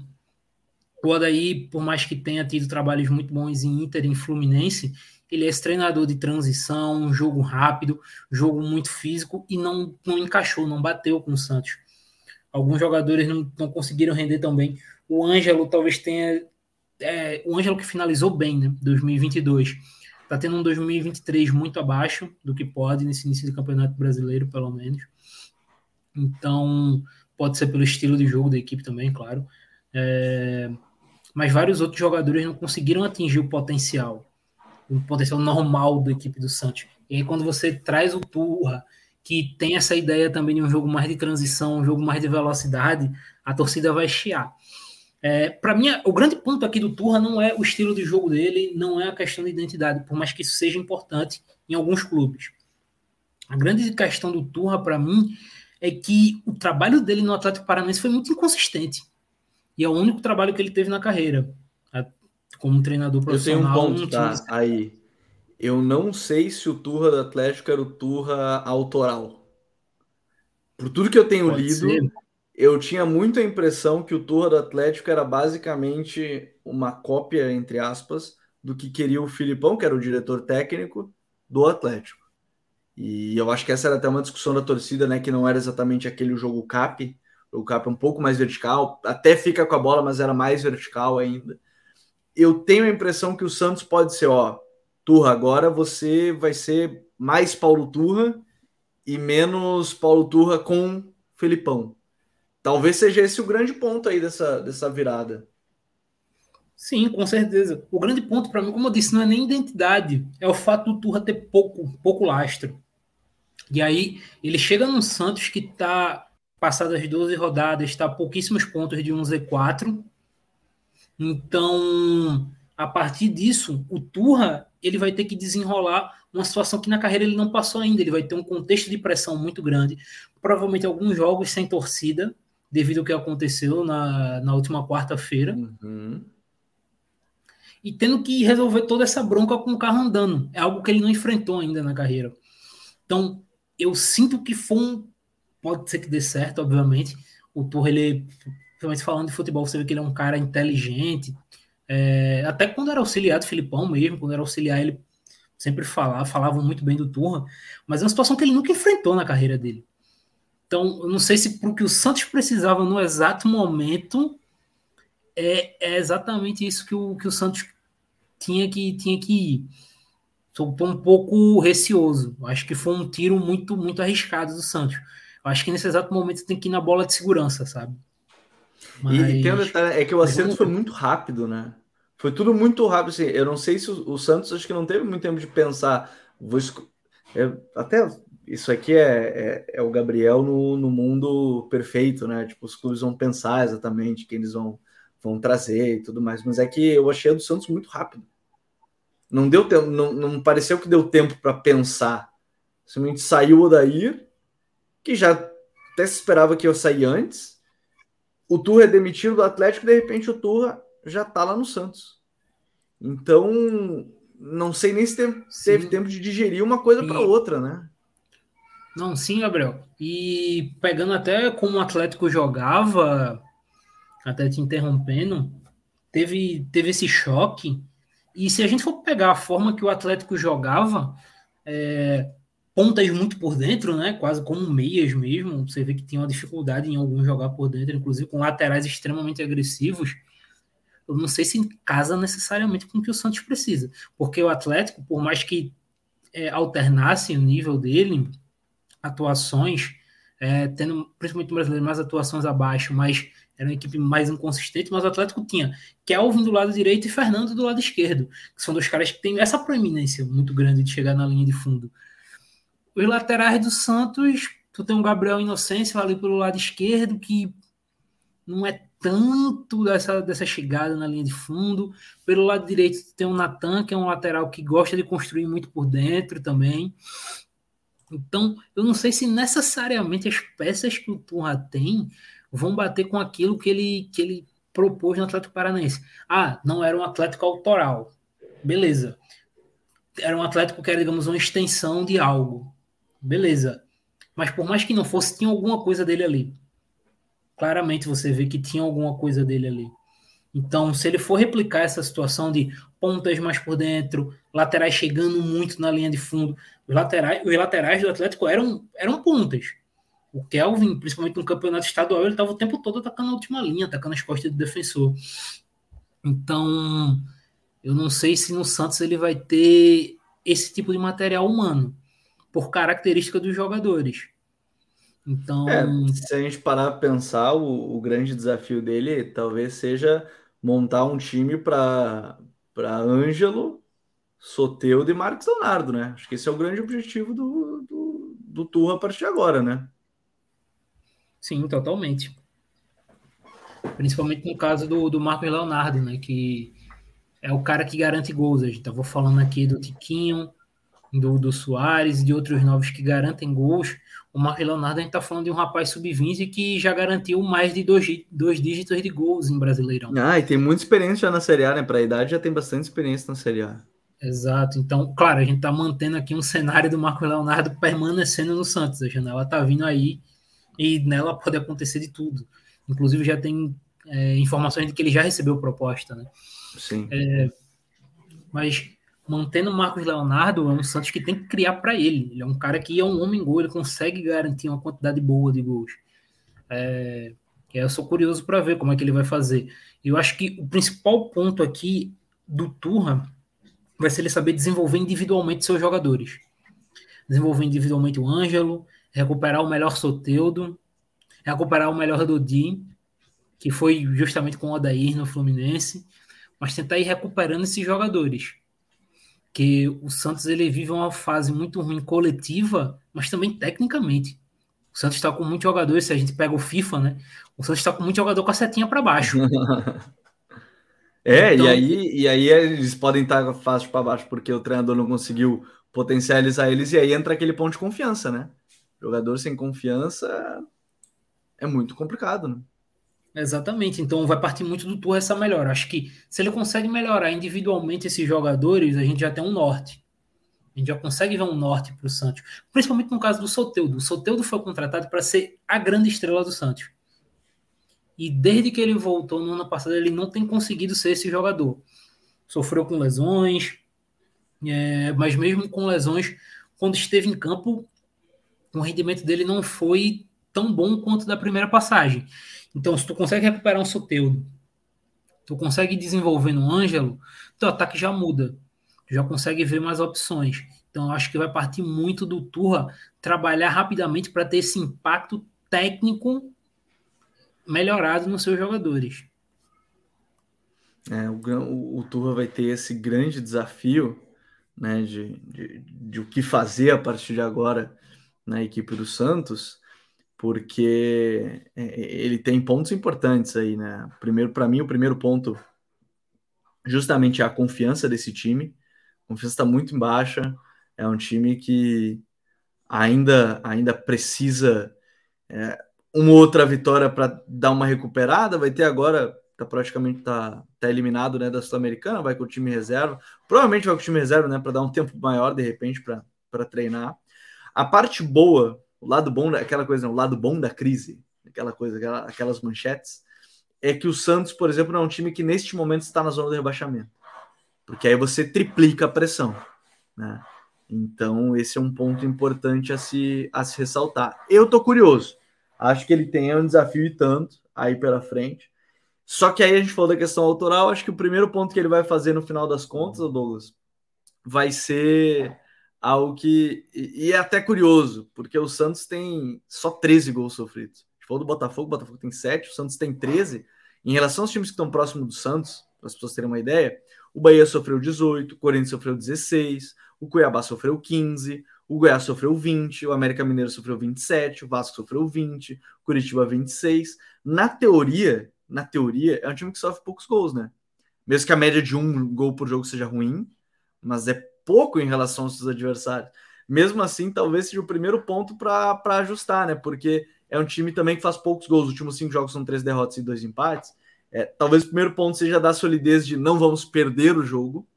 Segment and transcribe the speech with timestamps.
[1.04, 4.92] O Odaí, por mais que tenha tido trabalhos muito bons em Inter e em Fluminense,
[5.30, 8.00] ele é esse treinador de transição, jogo rápido,
[8.30, 11.78] jogo muito físico e não, não encaixou, não bateu com o Santos.
[12.50, 14.78] Alguns jogadores não, não conseguiram render tão bem.
[15.08, 16.42] O Ângelo talvez tenha.
[17.00, 18.74] É, o Ângelo que finalizou bem, né?
[18.82, 19.76] 2022
[20.28, 24.70] Está tendo um 2023 muito abaixo do que pode nesse início de campeonato brasileiro, pelo
[24.70, 25.02] menos.
[26.14, 27.02] Então,
[27.34, 29.46] pode ser pelo estilo de jogo da equipe também, claro.
[29.94, 30.70] É...
[31.34, 34.30] Mas vários outros jogadores não conseguiram atingir o potencial,
[34.90, 36.86] o potencial normal da equipe do Santos.
[37.08, 38.84] E aí, quando você traz o Turra
[39.24, 42.28] que tem essa ideia também de um jogo mais de transição, um jogo mais de
[42.28, 43.10] velocidade,
[43.42, 44.54] a torcida vai chiar.
[45.20, 48.30] É, para mim, o grande ponto aqui do Turra não é o estilo de jogo
[48.30, 52.02] dele, não é a questão de identidade, por mais que isso seja importante em alguns
[52.02, 52.50] clubes.
[53.48, 55.30] A grande questão do Turra, para mim,
[55.80, 59.02] é que o trabalho dele no Atlético Paranaense foi muito inconsistente.
[59.76, 61.52] E é o único trabalho que ele teve na carreira,
[62.58, 63.62] como treinador profissional.
[63.62, 64.44] Eu tenho um ponto, tá?
[64.48, 64.98] Aí.
[65.58, 69.44] Eu não sei se o Turra do Atlético era o Turra autoral.
[70.76, 72.12] Por tudo que eu tenho Pode lido, ser.
[72.60, 77.78] Eu tinha muito a impressão que o Turra do Atlético era basicamente uma cópia, entre
[77.78, 81.14] aspas, do que queria o Filipão, que era o diretor técnico
[81.48, 82.20] do Atlético.
[82.96, 85.20] E eu acho que essa era até uma discussão da torcida, né?
[85.20, 87.16] Que não era exatamente aquele jogo cap,
[87.52, 90.64] o cap é um pouco mais vertical, até fica com a bola, mas era mais
[90.64, 91.60] vertical ainda.
[92.34, 94.58] Eu tenho a impressão que o Santos pode ser, ó,
[95.04, 98.34] Turra, agora você vai ser mais Paulo Turra
[99.06, 101.04] e menos Paulo Turra com
[101.36, 101.97] Felipão.
[102.62, 105.48] Talvez seja esse o grande ponto aí dessa, dessa virada.
[106.76, 107.84] Sim, com certeza.
[107.90, 110.92] O grande ponto para mim, como eu disse, não é nem identidade, é o fato
[110.92, 112.80] do Turra ter pouco, pouco lastro.
[113.70, 116.28] E aí ele chega num Santos que está
[116.60, 120.02] passadas as 12 rodadas, está a pouquíssimos pontos de um Z4.
[121.18, 126.98] Então, a partir disso, o Turra ele vai ter que desenrolar uma situação que na
[126.98, 128.00] carreira ele não passou ainda.
[128.00, 129.98] Ele vai ter um contexto de pressão muito grande,
[130.40, 132.34] provavelmente alguns jogos sem torcida,
[132.70, 135.56] devido ao que aconteceu na, na última quarta-feira.
[135.82, 136.24] Uhum.
[137.82, 140.50] E tendo que resolver toda essa bronca com o carro andando.
[140.52, 142.32] É algo que ele não enfrentou ainda na carreira.
[143.06, 143.42] Então,
[143.78, 145.08] eu sinto que foi um.
[145.62, 147.16] Pode ser que dê certo, obviamente.
[147.54, 148.26] O Torre, ele,
[148.70, 151.34] principalmente falando de futebol, você vê que ele é um cara inteligente,
[151.88, 155.00] é, até quando era auxiliar do Filipão mesmo, quando era auxiliar, ele
[155.56, 157.44] sempre falava, falavam muito bem do Turra,
[157.86, 159.84] mas é uma situação que ele nunca enfrentou na carreira dele.
[160.68, 164.38] Então, eu não sei se o que o Santos precisava no exato momento
[165.34, 167.66] é, é exatamente isso que o, que o Santos
[168.38, 169.64] tinha que, tinha que ir.
[170.48, 172.36] Estou um pouco receoso.
[172.44, 174.96] Acho que foi um tiro muito, muito arriscado do Santos.
[175.42, 177.96] Acho que nesse exato momento tem que ir na bola de segurança, sabe?
[179.02, 179.16] Mas...
[179.16, 181.74] E, e tem um detalhe, é que o acerto foi muito rápido, né?
[182.18, 183.10] Foi tudo muito rápido.
[183.10, 185.46] Assim, eu não sei se o, o Santos acho que não teve muito tempo de
[185.46, 186.14] pensar.
[186.38, 186.60] Vou
[187.34, 188.06] é, até
[188.52, 192.46] isso aqui é, é, é, o Gabriel no, no mundo perfeito, né?
[192.46, 194.78] Tipo, os clubes vão pensar exatamente quem eles vão,
[195.22, 196.44] vão trazer e tudo mais.
[196.44, 198.24] Mas é que eu achei a do Santos muito rápido.
[199.30, 202.30] Não deu tempo, não, não pareceu que deu tempo para pensar.
[202.86, 204.26] Simplesmente saiu o Odair,
[205.02, 207.58] que já até se esperava que eu sair antes
[208.48, 211.64] o Turra é demitido do Atlético e de repente o Turra já tá lá no
[211.64, 212.18] Santos.
[213.00, 213.52] Então,
[214.40, 217.88] não sei nem se teve, teve tempo de digerir uma coisa para outra, né?
[218.98, 219.80] Não, sim, Gabriel.
[220.00, 223.40] E pegando até como o Atlético jogava,
[224.24, 225.52] até te interrompendo,
[226.10, 227.80] teve, teve esse choque.
[228.34, 231.14] E se a gente for pegar a forma que o Atlético jogava,
[231.64, 232.28] é,
[232.74, 234.14] pontas muito por dentro, né?
[234.14, 235.68] Quase como meias mesmo.
[235.68, 239.40] Você vê que tinha uma dificuldade em alguns jogar por dentro, inclusive com laterais extremamente
[239.40, 240.16] agressivos.
[241.06, 245.04] Eu não sei se casa necessariamente com o que o Santos precisa, porque o Atlético,
[245.04, 245.72] por mais que
[246.32, 248.28] é, alternasse o nível dele,
[249.02, 249.94] atuações,
[250.40, 255.02] é, tendo principalmente o brasileiro mais atuações abaixo, mas era uma equipe mais inconsistente, mas
[255.02, 255.76] o Atlético tinha
[256.06, 259.40] Kelvin do lado direito e Fernando do lado esquerdo, que são dois caras que têm
[259.40, 261.90] essa proeminência muito grande de chegar na linha de fundo.
[262.94, 267.52] Os laterais do Santos, tu tem um Gabriel Inocêncio ali pelo lado esquerdo, que
[268.46, 271.92] não é tanto dessa, dessa chegada na linha de fundo.
[272.24, 275.68] Pelo lado direito, tem o Natan, que é um lateral que gosta de construir muito
[275.68, 276.94] por dentro também.
[278.10, 282.08] Então, eu não sei se necessariamente as peças que o Turra tem
[282.50, 286.02] vão bater com aquilo que ele, que ele propôs no Atlético Paranaense.
[286.28, 288.12] Ah, não era um Atlético autoral.
[288.64, 289.18] Beleza.
[290.18, 292.72] Era um Atlético que era, digamos, uma extensão de algo.
[293.20, 293.82] Beleza.
[294.34, 296.54] Mas por mais que não fosse, tinha alguma coisa dele ali.
[297.56, 299.90] Claramente você vê que tinha alguma coisa dele ali.
[300.54, 305.80] Então, se ele for replicar essa situação de pontas mais por dentro, laterais chegando muito
[305.80, 306.56] na linha de fundo,
[306.88, 309.74] os laterais, os laterais do Atlético eram, eram pontas.
[310.32, 313.86] O Kelvin, principalmente no campeonato estadual, ele estava o tempo todo atacando a última linha,
[313.86, 315.14] atacando as costas do defensor.
[316.24, 317.20] Então,
[317.84, 321.94] eu não sei se no Santos ele vai ter esse tipo de material humano
[322.50, 324.28] por característica dos jogadores.
[325.26, 325.68] Então.
[325.68, 330.26] É, se a gente parar para pensar, o, o, grande desafio dele talvez seja
[330.62, 332.38] montar um time para
[332.78, 333.82] Ângelo
[334.38, 336.12] Soteudo e Marcos Leonardo, né?
[336.14, 339.62] Acho que esse é o grande objetivo do, do, do Turra a partir de agora,
[339.62, 339.88] né?
[341.40, 342.36] Sim, totalmente.
[343.96, 346.18] Principalmente no caso do, do Marcos Leonardo, né?
[346.18, 346.72] Que
[347.42, 348.62] é o cara que garante gols.
[348.62, 350.50] A gente estava falando aqui do Tiquinho,
[351.12, 353.96] do, do Soares e de outros novos que garantem gols.
[354.32, 357.74] O Marcos Leonardo, a gente está falando de um rapaz sub-20 que já garantiu mais
[357.74, 360.12] de dois, dois dígitos de gols em Brasileirão.
[360.16, 361.82] Ah, e tem muita experiência já na Série A, né?
[361.82, 363.82] Para a idade já tem bastante experiência na Série A.
[364.20, 364.78] Exato.
[364.78, 369.00] Então, claro, a gente está mantendo aqui um cenário do Marcos Leonardo permanecendo no Santos.
[369.02, 370.20] A janela está vindo aí
[370.78, 372.46] e nela pode acontecer de tudo.
[372.88, 373.74] Inclusive, já tem
[374.06, 376.26] é, informações de que ele já recebeu proposta, né?
[376.76, 377.08] Sim.
[377.10, 377.50] É,
[378.52, 378.90] mas
[379.28, 382.30] mantendo o Marcos Leonardo, é um Santos que tem que criar para ele.
[382.32, 385.52] Ele é um cara que é um homem gol, ele consegue garantir uma quantidade boa
[385.52, 385.92] de gols.
[386.70, 387.34] É,
[387.74, 389.72] eu sou curioso para ver como é que ele vai fazer.
[390.02, 392.14] Eu acho que o principal ponto aqui
[392.46, 393.30] do Turra
[393.98, 396.38] vai ser ele saber desenvolver individualmente seus jogadores.
[397.28, 400.78] Desenvolver individualmente o Ângelo, recuperar o melhor Soteudo,
[401.44, 402.80] recuperar o melhor Dodi,
[403.58, 406.06] que foi justamente com o Odair no Fluminense,
[406.60, 408.54] mas tentar ir recuperando esses jogadores
[409.52, 414.38] que o Santos ele vive uma fase muito ruim coletiva, mas também tecnicamente.
[414.94, 417.18] O Santos está com muitos jogadores, se a gente pega o FIFA, né?
[417.56, 419.38] O Santos está com muito jogador com a setinha para baixo.
[421.30, 424.96] é, então, e, aí, e aí eles podem estar fácil para baixo porque o treinador
[424.96, 428.48] não conseguiu potencializar eles, e aí entra aquele ponto de confiança, né?
[429.00, 430.62] Jogador sem confiança
[431.58, 432.56] é muito complicado, né?
[433.34, 435.70] Exatamente, então vai partir muito do Tour essa melhora.
[435.70, 440.04] Acho que se ele consegue melhorar individualmente esses jogadores, a gente já tem um norte.
[440.74, 442.42] A gente já consegue ver um norte para o Santos.
[442.72, 443.98] Principalmente no caso do Soteudo.
[443.98, 446.90] O Soteudo foi contratado para ser a grande estrela do Santos.
[448.18, 451.80] E desde que ele voltou no ano passado, ele não tem conseguido ser esse jogador.
[452.48, 453.78] Sofreu com lesões,
[454.66, 456.34] é, mas mesmo com lesões,
[456.76, 457.88] quando esteve em campo,
[458.74, 462.26] o rendimento dele não foi tão bom quanto da primeira passagem.
[462.74, 464.44] Então, se tu consegue recuperar um Soteudo,
[465.46, 467.20] tu consegue desenvolver no Ângelo,
[467.58, 468.56] teu ataque já muda.
[469.08, 470.64] Já consegue ver mais opções.
[470.90, 476.52] Então, acho que vai partir muito do Turra trabalhar rapidamente para ter esse impacto técnico
[477.68, 479.24] melhorado nos seus jogadores.
[481.10, 484.20] É, o, o Turra vai ter esse grande desafio
[484.76, 487.96] né, de, de, de, o que fazer a partir de agora
[488.46, 489.78] na equipe do Santos,
[490.36, 494.08] porque é, é, ele tem pontos importantes aí, né?
[494.20, 495.58] Primeiro, para mim, o primeiro ponto
[496.86, 498.74] justamente é a confiança desse time.
[499.24, 500.54] A confiança está muito em baixa.
[500.96, 502.22] É um time que
[502.88, 504.94] ainda, ainda precisa
[505.48, 505.78] é,
[506.20, 508.58] uma outra vitória para dar uma recuperada.
[508.58, 512.70] Vai ter agora, tá praticamente tá, tá eliminado né, da Sul-Americana, vai com o time
[512.70, 513.18] reserva.
[513.46, 514.58] Provavelmente vai com o time reserva, né?
[514.58, 517.16] Para dar um tempo maior de repente para treinar.
[517.74, 521.96] A parte boa o lado bom, aquela coisa, o lado bom da crise, aquela coisa,
[521.96, 523.22] aquela, aquelas manchetes,
[523.80, 526.50] é que o Santos, por exemplo, é um time que neste momento está na zona
[526.50, 527.10] de rebaixamento,
[527.86, 529.56] porque aí você triplica a pressão,
[530.16, 530.42] né?
[530.90, 534.34] Então, esse é um ponto importante a se, a se ressaltar.
[534.48, 535.36] Eu tô curioso.
[535.78, 538.70] Acho que ele tem um desafio e tanto aí pela frente.
[539.24, 540.88] Só que aí a gente falou da questão autoral.
[540.88, 543.74] Acho que o primeiro ponto que ele vai fazer no final das contas, Douglas,
[544.44, 545.56] vai ser
[546.00, 546.88] algo que.
[546.94, 551.00] E, é até curioso, porque o Santos tem só 13 gols sofridos.
[551.00, 553.64] A gente falou do Botafogo, o Botafogo tem 7, o Santos tem 13.
[554.04, 556.98] Em relação aos times que estão próximos do Santos, para as pessoas terem uma ideia,
[557.34, 562.54] o Bahia sofreu 18, o Corinthians sofreu 16, o Cuiabá sofreu 15, o Goiás sofreu
[562.54, 567.16] 20, o América Mineiro sofreu 27, o Vasco sofreu 20, o Curitiba 26.
[567.42, 570.70] Na teoria, na teoria, é um time que sofre poucos gols, né?
[571.26, 573.50] Mesmo que a média de um gol por jogo seja ruim,
[574.02, 574.34] mas é
[574.66, 576.30] pouco em relação aos seus adversários.
[576.68, 579.74] Mesmo assim, talvez seja o primeiro ponto para ajustar, né?
[579.74, 581.84] Porque é um time também que faz poucos gols.
[581.84, 583.94] Os últimos cinco jogos são três derrotas e dois empates.
[584.30, 587.88] É, talvez o primeiro ponto seja dar solidez de não vamos perder o jogo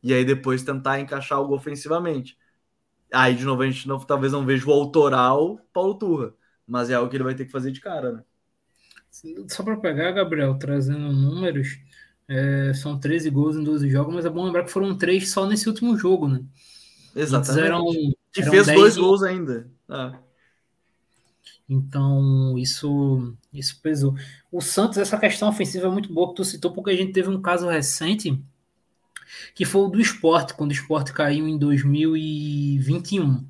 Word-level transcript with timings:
e 0.00 0.14
aí 0.14 0.24
depois 0.24 0.62
tentar 0.62 1.00
encaixar 1.00 1.38
algo 1.38 1.54
ofensivamente. 1.54 2.38
Aí, 3.14 3.34
de 3.34 3.44
novo, 3.44 3.62
a 3.62 3.70
gente 3.70 3.86
não, 3.86 3.98
talvez 3.98 4.32
não 4.32 4.44
veja 4.44 4.68
o 4.68 4.72
autoral 4.72 5.58
Paulo 5.72 5.94
Turra, 5.94 6.34
mas 6.66 6.90
é 6.90 6.94
algo 6.94 7.08
que 7.08 7.16
ele 7.16 7.24
vai 7.24 7.34
ter 7.34 7.44
que 7.44 7.52
fazer 7.52 7.70
de 7.70 7.80
cara, 7.80 8.12
né? 8.12 8.24
Só 9.48 9.62
para 9.62 9.76
pegar, 9.76 10.10
Gabriel, 10.12 10.58
trazendo 10.58 11.12
números, 11.12 11.78
é, 12.28 12.72
são 12.74 12.98
13 12.98 13.30
gols 13.30 13.56
em 13.56 13.62
12 13.62 13.88
jogos, 13.88 14.14
mas 14.14 14.26
é 14.26 14.30
bom 14.30 14.44
lembrar 14.44 14.64
que 14.64 14.72
foram 14.72 14.96
três 14.96 15.30
só 15.30 15.46
nesse 15.46 15.68
último 15.68 15.96
jogo, 15.96 16.26
né? 16.26 16.42
Exatamente. 17.14 17.64
Eram, 17.64 17.84
que 18.32 18.40
eram 18.40 18.50
fez 18.50 18.66
dois 18.66 18.96
gols 18.96 19.22
ainda. 19.22 19.70
Ah. 19.88 20.18
Então, 21.68 22.58
isso, 22.58 23.34
isso 23.52 23.80
pesou. 23.80 24.14
O 24.50 24.60
Santos, 24.60 24.98
essa 24.98 25.16
questão 25.16 25.48
ofensiva 25.48 25.86
é 25.86 25.90
muito 25.90 26.12
boa 26.12 26.30
que 26.30 26.36
tu 26.36 26.44
citou, 26.44 26.72
porque 26.72 26.90
a 26.90 26.96
gente 26.96 27.12
teve 27.12 27.28
um 27.28 27.40
caso 27.40 27.68
recente 27.68 28.42
que 29.54 29.64
foi 29.64 29.82
o 29.82 29.88
do 29.88 30.00
esporte, 30.00 30.54
quando 30.54 30.70
o 30.70 30.74
esporte 30.74 31.12
caiu 31.12 31.46
em 31.48 31.58
2021. 31.58 33.46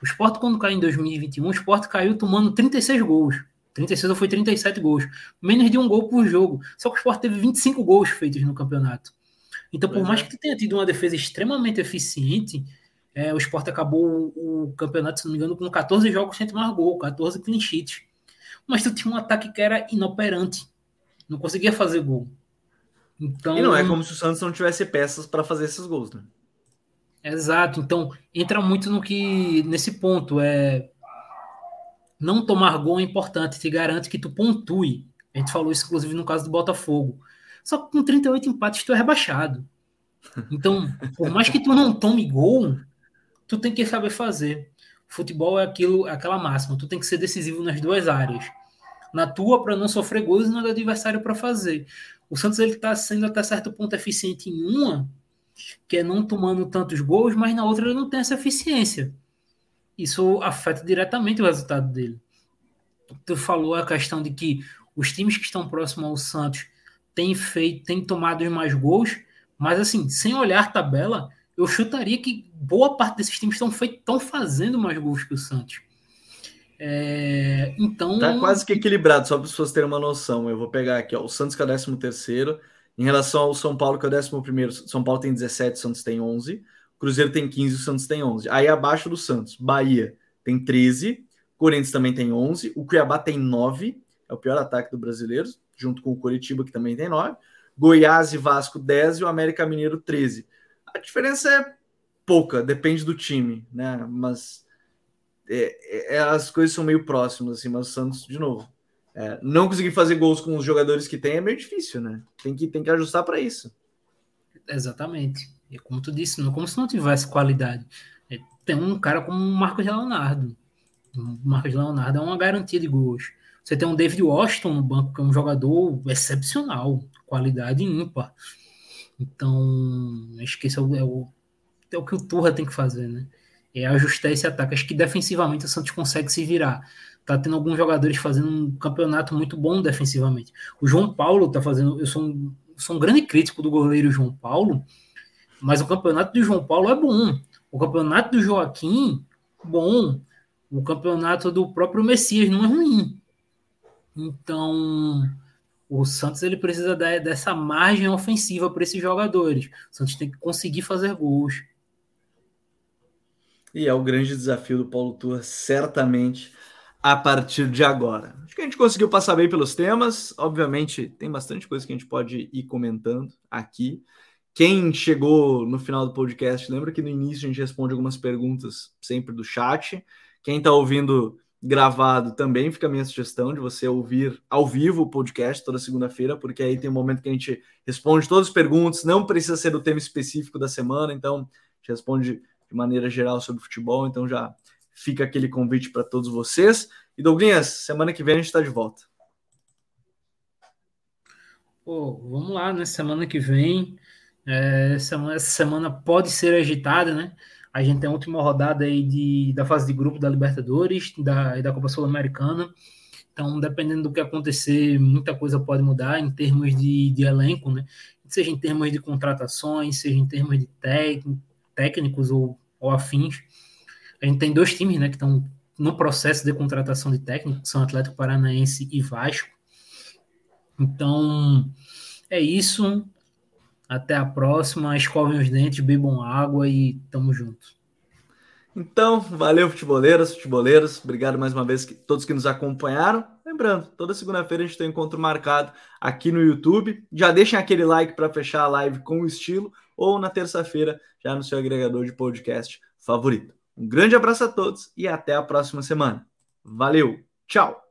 O 0.00 0.04
esporte, 0.04 0.38
quando 0.38 0.58
caiu 0.58 0.76
em 0.76 0.80
2021, 0.80 1.46
o 1.46 1.50
esporte 1.50 1.88
caiu 1.88 2.16
tomando 2.16 2.52
36 2.52 3.02
gols. 3.02 3.36
36 3.78 4.10
ou 4.10 4.16
foi 4.16 4.28
37 4.28 4.80
gols. 4.80 5.04
Menos 5.40 5.70
de 5.70 5.78
um 5.78 5.88
gol 5.88 6.08
por 6.08 6.26
jogo. 6.26 6.60
Só 6.76 6.90
que 6.90 6.96
o 6.96 6.98
Sport 6.98 7.20
teve 7.20 7.38
25 7.38 7.84
gols 7.84 8.10
feitos 8.10 8.42
no 8.42 8.54
campeonato. 8.54 9.12
Então, 9.72 9.88
por 9.88 9.96
pois 9.96 10.08
mais 10.08 10.20
é. 10.20 10.24
que 10.24 10.36
tenha 10.36 10.56
tido 10.56 10.74
uma 10.74 10.86
defesa 10.86 11.14
extremamente 11.14 11.80
eficiente, 11.80 12.64
é, 13.14 13.32
o 13.32 13.38
Sport 13.38 13.68
acabou 13.68 14.32
o, 14.34 14.64
o, 14.64 14.72
campeonato, 14.72 15.20
se 15.20 15.26
não 15.26 15.32
me 15.32 15.38
engano, 15.38 15.56
com 15.56 15.68
14 15.70 16.10
jogos 16.10 16.36
sem 16.36 16.46
tomar 16.46 16.72
gol, 16.72 16.98
14 16.98 17.40
clean 17.40 17.60
sheets. 17.60 18.02
Mas 18.66 18.82
tu 18.82 18.94
tinha 18.94 19.12
um 19.12 19.16
ataque 19.16 19.52
que 19.52 19.60
era 19.60 19.86
inoperante. 19.90 20.66
Não 21.28 21.38
conseguia 21.38 21.72
fazer 21.72 22.00
gol. 22.00 22.28
Então, 23.20 23.58
e 23.58 23.62
não 23.62 23.74
é 23.74 23.84
como 23.84 24.04
se 24.04 24.12
o 24.12 24.16
Santos 24.16 24.40
não 24.40 24.52
tivesse 24.52 24.86
peças 24.86 25.26
para 25.26 25.42
fazer 25.42 25.64
esses 25.64 25.84
gols, 25.86 26.10
né? 26.12 26.22
Exato. 27.22 27.80
Então, 27.80 28.10
entra 28.34 28.60
muito 28.60 28.90
no 28.90 29.00
que 29.00 29.62
nesse 29.64 29.98
ponto 29.98 30.40
é 30.40 30.90
não 32.20 32.44
tomar 32.44 32.76
gol 32.78 32.98
é 32.98 33.02
importante, 33.02 33.58
te 33.58 33.70
garante 33.70 34.08
que 34.08 34.18
tu 34.18 34.30
pontue. 34.30 35.06
A 35.34 35.38
gente 35.38 35.52
falou 35.52 35.70
isso 35.70 35.86
inclusive 35.86 36.14
no 36.14 36.24
caso 36.24 36.44
do 36.44 36.50
Botafogo. 36.50 37.20
Só 37.62 37.78
que 37.78 37.92
com 37.92 38.02
38 38.02 38.48
empates 38.48 38.82
tu 38.82 38.92
é 38.92 38.96
rebaixado. 38.96 39.64
Então, 40.50 40.88
por 41.16 41.30
mais 41.30 41.48
que 41.48 41.62
tu 41.62 41.74
não 41.74 41.92
tome 41.92 42.28
gol, 42.28 42.76
tu 43.46 43.58
tem 43.58 43.72
que 43.72 43.86
saber 43.86 44.10
fazer. 44.10 44.70
Futebol 45.06 45.58
é 45.58 45.64
aquilo, 45.64 46.06
é 46.06 46.12
aquela 46.12 46.38
máxima, 46.38 46.76
tu 46.76 46.86
tem 46.86 46.98
que 46.98 47.06
ser 47.06 47.18
decisivo 47.18 47.62
nas 47.62 47.80
duas 47.80 48.08
áreas. 48.08 48.44
Na 49.14 49.26
tua 49.26 49.62
para 49.62 49.76
não 49.76 49.88
sofrer 49.88 50.22
gols 50.24 50.48
e 50.48 50.50
na 50.50 50.60
do 50.60 50.68
adversário 50.68 51.22
para 51.22 51.34
fazer. 51.34 51.86
O 52.30 52.36
Santos 52.36 52.58
ele 52.58 52.76
tá 52.76 52.94
sendo 52.94 53.26
até 53.26 53.42
certo 53.42 53.72
ponto 53.72 53.94
eficiente 53.94 54.50
em 54.50 54.64
uma, 54.64 55.08
que 55.86 55.98
é 55.98 56.02
não 56.02 56.22
tomando 56.22 56.66
tantos 56.66 57.00
gols, 57.00 57.34
mas 57.34 57.54
na 57.54 57.64
outra 57.64 57.86
ele 57.86 57.94
não 57.94 58.08
tem 58.08 58.20
essa 58.20 58.34
eficiência. 58.34 59.14
Isso 59.96 60.40
afeta 60.42 60.84
diretamente 60.84 61.42
o 61.42 61.44
resultado 61.44 61.92
dele. 61.92 62.20
Tu 63.24 63.36
falou 63.36 63.74
a 63.74 63.86
questão 63.86 64.22
de 64.22 64.30
que 64.30 64.60
os 64.94 65.12
times 65.12 65.36
que 65.36 65.44
estão 65.44 65.68
próximos 65.68 66.08
ao 66.08 66.16
Santos 66.16 66.66
têm 67.14 67.34
feito, 67.34 67.84
têm 67.84 68.04
tomado 68.04 68.48
mais 68.50 68.74
gols, 68.74 69.18
mas 69.56 69.80
assim, 69.80 70.08
sem 70.08 70.34
olhar 70.34 70.72
tabela, 70.72 71.30
eu 71.56 71.66
chutaria 71.66 72.20
que 72.22 72.48
boa 72.54 72.96
parte 72.96 73.16
desses 73.16 73.38
times 73.38 73.60
estão 73.60 74.20
fazendo 74.20 74.78
mais 74.78 74.96
gols 74.98 75.24
que 75.24 75.34
o 75.34 75.38
Santos. 75.38 75.80
É, 76.78 77.74
então. 77.78 78.18
Tá 78.18 78.38
quase 78.38 78.64
que 78.64 78.72
equilibrado, 78.72 79.26
só 79.26 79.36
para 79.36 79.44
as 79.44 79.50
pessoas 79.50 79.72
terem 79.72 79.88
uma 79.88 79.98
noção. 79.98 80.48
Eu 80.48 80.56
vou 80.56 80.70
pegar 80.70 80.98
aqui, 80.98 81.16
ó, 81.16 81.24
o 81.24 81.28
Santos 81.28 81.56
que 81.56 81.62
é 81.62 81.64
o 81.64 81.68
13 81.68 81.96
terceiro, 81.96 82.60
em 82.96 83.04
relação 83.04 83.42
ao 83.42 83.54
São 83.54 83.76
Paulo, 83.76 83.98
que 83.98 84.06
é 84.06 84.08
o 84.08 84.14
11, 84.14 84.88
São 84.88 85.02
Paulo 85.02 85.20
tem 85.20 85.32
17, 85.32 85.76
o 85.76 85.80
Santos 85.80 86.02
tem 86.02 86.20
11. 86.20 86.62
O 86.96 86.98
Cruzeiro 86.98 87.30
tem 87.30 87.48
15, 87.48 87.76
o 87.76 87.78
Santos 87.78 88.06
tem 88.06 88.22
11. 88.22 88.48
Aí 88.48 88.66
abaixo 88.66 89.08
do 89.08 89.16
Santos, 89.16 89.56
Bahia 89.56 90.16
tem 90.42 90.62
13, 90.64 91.24
Corinthians 91.56 91.92
também 91.92 92.12
tem 92.12 92.32
11, 92.32 92.72
o 92.74 92.84
Cuiabá 92.84 93.18
tem 93.18 93.38
9, 93.38 94.00
é 94.28 94.34
o 94.34 94.36
pior 94.36 94.58
ataque 94.58 94.90
do 94.90 94.98
brasileiro, 94.98 95.48
junto 95.76 96.02
com 96.02 96.12
o 96.12 96.16
Coritiba, 96.16 96.64
que 96.64 96.72
também 96.72 96.96
tem 96.96 97.08
9. 97.08 97.36
Goiás 97.76 98.32
e 98.32 98.38
Vasco 98.38 98.78
10 98.78 99.18
e 99.18 99.24
o 99.24 99.28
América 99.28 99.64
Mineiro 99.64 100.00
13. 100.00 100.44
A 100.92 100.98
diferença 100.98 101.48
é 101.48 101.74
pouca, 102.26 102.62
depende 102.62 103.04
do 103.04 103.14
time, 103.14 103.64
né? 103.72 104.04
Mas 104.08 104.66
é, 105.48 106.16
é, 106.16 106.18
as 106.18 106.50
coisas 106.50 106.74
são 106.74 106.84
meio 106.84 107.04
próximas, 107.04 107.58
assim, 107.58 107.68
mas 107.68 107.88
o 107.88 107.90
Santos, 107.90 108.26
de 108.26 108.38
novo, 108.38 108.68
é, 109.14 109.38
não 109.42 109.66
conseguir 109.66 109.90
fazer 109.90 110.14
gols 110.16 110.40
com 110.40 110.56
os 110.56 110.64
jogadores 110.64 111.08
que 111.08 111.18
tem 111.18 111.36
é 111.36 111.40
meio 111.40 111.56
difícil, 111.56 112.00
né? 112.00 112.22
Tem 112.42 112.54
que, 112.54 112.68
tem 112.68 112.82
que 112.82 112.90
ajustar 112.90 113.24
para 113.24 113.40
isso. 113.40 113.72
Exatamente. 114.68 115.48
E 115.70 115.78
como 115.78 116.00
tu 116.00 116.12
disse, 116.12 116.40
não 116.40 116.52
como 116.52 116.68
se 116.68 116.76
não 116.76 116.86
tivesse 116.86 117.26
qualidade. 117.26 117.86
É, 118.30 118.38
tem 118.64 118.76
um 118.76 118.98
cara 118.98 119.22
como 119.22 119.38
o 119.38 119.56
Marcos 119.56 119.84
Leonardo. 119.84 120.56
O 121.16 121.38
Marcos 121.42 121.74
Leonardo 121.74 122.18
é 122.18 122.20
uma 122.20 122.36
garantia 122.36 122.78
de 122.78 122.86
gols. 122.86 123.32
Você 123.64 123.76
tem 123.76 123.88
um 123.88 123.96
David 123.96 124.22
Washington 124.22 124.74
no 124.74 124.82
banco, 124.82 125.12
que 125.12 125.20
é 125.20 125.24
um 125.24 125.32
jogador 125.32 126.00
excepcional, 126.06 127.02
qualidade 127.26 127.82
ímpar. 127.82 128.34
Então, 129.18 130.30
acho 130.40 130.58
que 130.58 130.68
esse 130.68 130.78
é 130.78 130.82
o, 130.82 130.94
é 130.94 131.02
o, 131.02 131.26
é 131.92 131.98
o 131.98 132.04
que 132.04 132.14
o 132.14 132.22
Turra 132.24 132.52
tem 132.52 132.64
que 132.64 132.72
fazer, 132.72 133.08
né? 133.08 133.26
É 133.74 133.86
ajustar 133.86 134.32
esse 134.32 134.46
ataque. 134.46 134.74
Acho 134.74 134.86
que 134.86 134.94
defensivamente 134.94 135.64
o 135.64 135.68
Santos 135.68 135.90
consegue 135.90 136.30
se 136.30 136.44
virar 136.44 136.82
tá 137.28 137.36
tendo 137.36 137.56
alguns 137.56 137.76
jogadores 137.76 138.16
fazendo 138.16 138.48
um 138.48 138.70
campeonato 138.76 139.34
muito 139.34 139.54
bom 139.54 139.82
defensivamente. 139.82 140.50
O 140.80 140.86
João 140.86 141.12
Paulo 141.12 141.50
tá 141.50 141.60
fazendo. 141.60 142.00
Eu 142.00 142.06
sou 142.06 142.22
um, 142.22 142.54
sou 142.74 142.96
um 142.96 142.98
grande 142.98 143.20
crítico 143.20 143.60
do 143.60 143.70
goleiro 143.70 144.10
João 144.10 144.32
Paulo, 144.32 144.82
mas 145.60 145.82
o 145.82 145.86
campeonato 145.86 146.32
do 146.32 146.42
João 146.42 146.64
Paulo 146.64 146.88
é 146.88 146.94
bom. 146.94 147.38
O 147.70 147.78
campeonato 147.78 148.30
do 148.30 148.42
Joaquim, 148.42 149.22
bom. 149.62 150.18
O 150.70 150.82
campeonato 150.82 151.52
do 151.52 151.70
próprio 151.70 152.02
Messias 152.02 152.48
não 152.48 152.64
é 152.64 152.66
ruim. 152.66 153.20
Então, 154.16 155.30
o 155.86 156.06
Santos 156.06 156.42
ele 156.42 156.56
precisa 156.56 156.96
dessa 156.96 157.54
margem 157.54 158.08
ofensiva 158.08 158.70
para 158.70 158.82
esses 158.82 159.02
jogadores. 159.02 159.66
O 159.66 159.96
Santos 159.96 160.14
tem 160.14 160.30
que 160.30 160.38
conseguir 160.38 160.80
fazer 160.80 161.14
gols. 161.14 161.62
E 163.78 163.86
é 163.86 163.94
o 163.94 164.02
grande 164.02 164.30
desafio 164.30 164.78
do 164.78 164.86
Paulo 164.86 165.12
Turra, 165.12 165.40
certamente 165.40 166.52
a 167.00 167.14
partir 167.14 167.70
de 167.70 167.84
agora. 167.84 168.34
Acho 168.44 168.56
que 168.56 168.60
a 168.60 168.64
gente 168.64 168.76
conseguiu 168.76 169.08
passar 169.08 169.36
bem 169.36 169.48
pelos 169.48 169.72
temas. 169.76 170.34
Obviamente, 170.36 171.08
tem 171.08 171.30
bastante 171.30 171.68
coisa 171.68 171.86
que 171.86 171.92
a 171.92 171.96
gente 171.96 172.08
pode 172.08 172.50
ir 172.52 172.64
comentando 172.64 173.32
aqui. 173.48 174.02
Quem 174.52 174.92
chegou 174.92 175.64
no 175.64 175.78
final 175.78 176.04
do 176.04 176.12
podcast, 176.12 176.68
lembra 176.72 176.90
que 176.90 177.00
no 177.00 177.08
início 177.08 177.44
a 177.44 177.48
gente 177.48 177.60
responde 177.60 177.92
algumas 177.92 178.16
perguntas 178.16 178.96
sempre 179.00 179.32
do 179.32 179.44
chat. 179.44 180.04
Quem 180.42 180.58
está 180.58 180.72
ouvindo 180.72 181.38
gravado 181.62 182.34
também 182.34 182.72
fica 182.72 182.88
a 182.88 182.90
minha 182.90 183.04
sugestão 183.04 183.54
de 183.54 183.60
você 183.60 183.86
ouvir 183.86 184.42
ao 184.50 184.66
vivo 184.66 185.02
o 185.02 185.08
podcast 185.08 185.64
toda 185.64 185.78
segunda-feira, 185.78 186.36
porque 186.36 186.64
aí 186.64 186.76
tem 186.76 186.90
um 186.90 186.94
momento 186.94 187.22
que 187.22 187.28
a 187.28 187.32
gente 187.32 187.62
responde 187.86 188.28
todas 188.28 188.48
as 188.48 188.52
perguntas, 188.52 189.04
não 189.04 189.24
precisa 189.24 189.56
ser 189.56 189.70
do 189.70 189.80
tema 189.80 189.98
específico 189.98 190.58
da 190.58 190.66
semana, 190.66 191.12
então 191.12 191.36
a 191.36 191.76
gente 191.78 191.90
responde 191.90 192.42
de 192.68 192.76
maneira 192.76 193.08
geral 193.08 193.40
sobre 193.40 193.62
futebol, 193.62 194.06
então 194.06 194.28
já 194.28 194.54
Fica 195.00 195.22
aquele 195.22 195.48
convite 195.48 195.90
para 195.90 196.02
todos 196.02 196.28
vocês. 196.28 196.88
E 197.16 197.22
Douglas, 197.22 197.68
semana 197.68 198.12
que 198.12 198.24
vem 198.24 198.34
a 198.34 198.36
gente 198.38 198.46
está 198.46 198.60
de 198.60 198.68
volta. 198.68 199.04
Pô, 201.84 202.16
vamos 202.16 202.50
lá, 202.50 202.72
né? 202.72 202.84
Semana 202.84 203.24
que 203.24 203.38
vem. 203.38 203.96
É, 204.44 204.94
essa 204.96 205.38
semana 205.38 205.88
pode 205.88 206.32
ser 206.32 206.60
agitada, 206.60 207.14
né? 207.14 207.32
A 207.72 207.80
gente 207.80 208.00
tem 208.00 208.10
a 208.10 208.12
última 208.12 208.42
rodada 208.42 208.86
aí 208.86 209.04
de, 209.04 209.52
da 209.54 209.64
fase 209.64 209.86
de 209.86 209.92
grupo 209.92 210.18
da 210.18 210.28
Libertadores 210.28 211.14
da, 211.16 211.56
e 211.56 211.62
da 211.62 211.72
Copa 211.72 211.86
Sul-Americana. 211.86 212.68
Então, 213.32 213.60
dependendo 213.60 214.02
do 214.02 214.12
que 214.12 214.18
acontecer, 214.18 214.98
muita 214.98 215.32
coisa 215.32 215.60
pode 215.60 215.80
mudar 215.80 216.18
em 216.18 216.28
termos 216.28 216.74
de, 216.74 217.10
de 217.12 217.22
elenco, 217.22 217.70
né? 217.70 217.86
Seja 218.26 218.50
em 218.50 218.58
termos 218.58 218.90
de 218.90 218.98
contratações, 218.98 220.00
seja 220.00 220.18
em 220.18 220.26
termos 220.26 220.58
de 220.58 220.66
técnicos 221.78 222.32
ou, 222.32 222.58
ou 222.80 222.90
afins. 222.90 223.40
A 224.20 224.26
gente 224.26 224.40
tem 224.40 224.52
dois 224.52 224.74
times 224.74 224.98
né, 224.98 225.08
que 225.08 225.14
estão 225.14 225.44
no 225.78 225.96
processo 225.96 226.44
de 226.44 226.52
contratação 226.52 227.12
de 227.12 227.20
técnico, 227.20 227.60
são 227.62 227.84
Atlético 227.84 228.16
Paranaense 228.16 228.88
e 228.90 229.00
Vasco. 229.00 229.48
Então, 230.76 231.70
é 232.28 232.40
isso. 232.40 233.06
Até 233.88 234.16
a 234.16 234.24
próxima. 234.24 234.96
Escovem 234.96 235.40
os 235.40 235.48
dentes, 235.48 235.78
bebam 235.78 236.20
água 236.20 236.68
e 236.68 237.00
tamo 237.12 237.32
junto. 237.32 237.78
Então, 238.74 239.20
valeu, 239.20 239.70
futeboleiras, 239.70 240.34
futeboleiros. 240.34 241.02
Obrigado 241.02 241.38
mais 241.38 241.52
uma 241.52 241.64
vez 241.64 241.84
que 241.84 241.94
todos 241.94 242.24
que 242.24 242.34
nos 242.34 242.44
acompanharam. 242.44 243.24
Lembrando, 243.46 243.86
toda 243.96 244.14
segunda-feira 244.14 244.64
a 244.64 244.66
gente 244.66 244.76
tem 244.76 244.88
um 244.88 244.90
encontro 244.90 245.18
marcado 245.18 245.72
aqui 246.00 246.30
no 246.32 246.42
YouTube. 246.42 247.04
Já 247.12 247.30
deixem 247.30 247.58
aquele 247.58 247.84
like 247.84 248.14
para 248.14 248.28
fechar 248.28 248.62
a 248.62 248.68
live 248.68 248.98
com 249.00 249.22
o 249.22 249.26
estilo, 249.26 249.72
ou 249.98 250.18
na 250.18 250.30
terça-feira, 250.30 251.00
já 251.18 251.34
no 251.34 251.42
seu 251.42 251.58
agregador 251.58 252.04
de 252.04 252.12
podcast 252.12 252.80
favorito. 252.96 253.52
Um 253.76 253.88
grande 253.88 254.14
abraço 254.14 254.44
a 254.44 254.48
todos 254.48 254.92
e 254.96 255.08
até 255.08 255.34
a 255.34 255.42
próxima 255.42 255.82
semana. 255.82 256.24
Valeu, 256.64 257.18
tchau! 257.48 257.87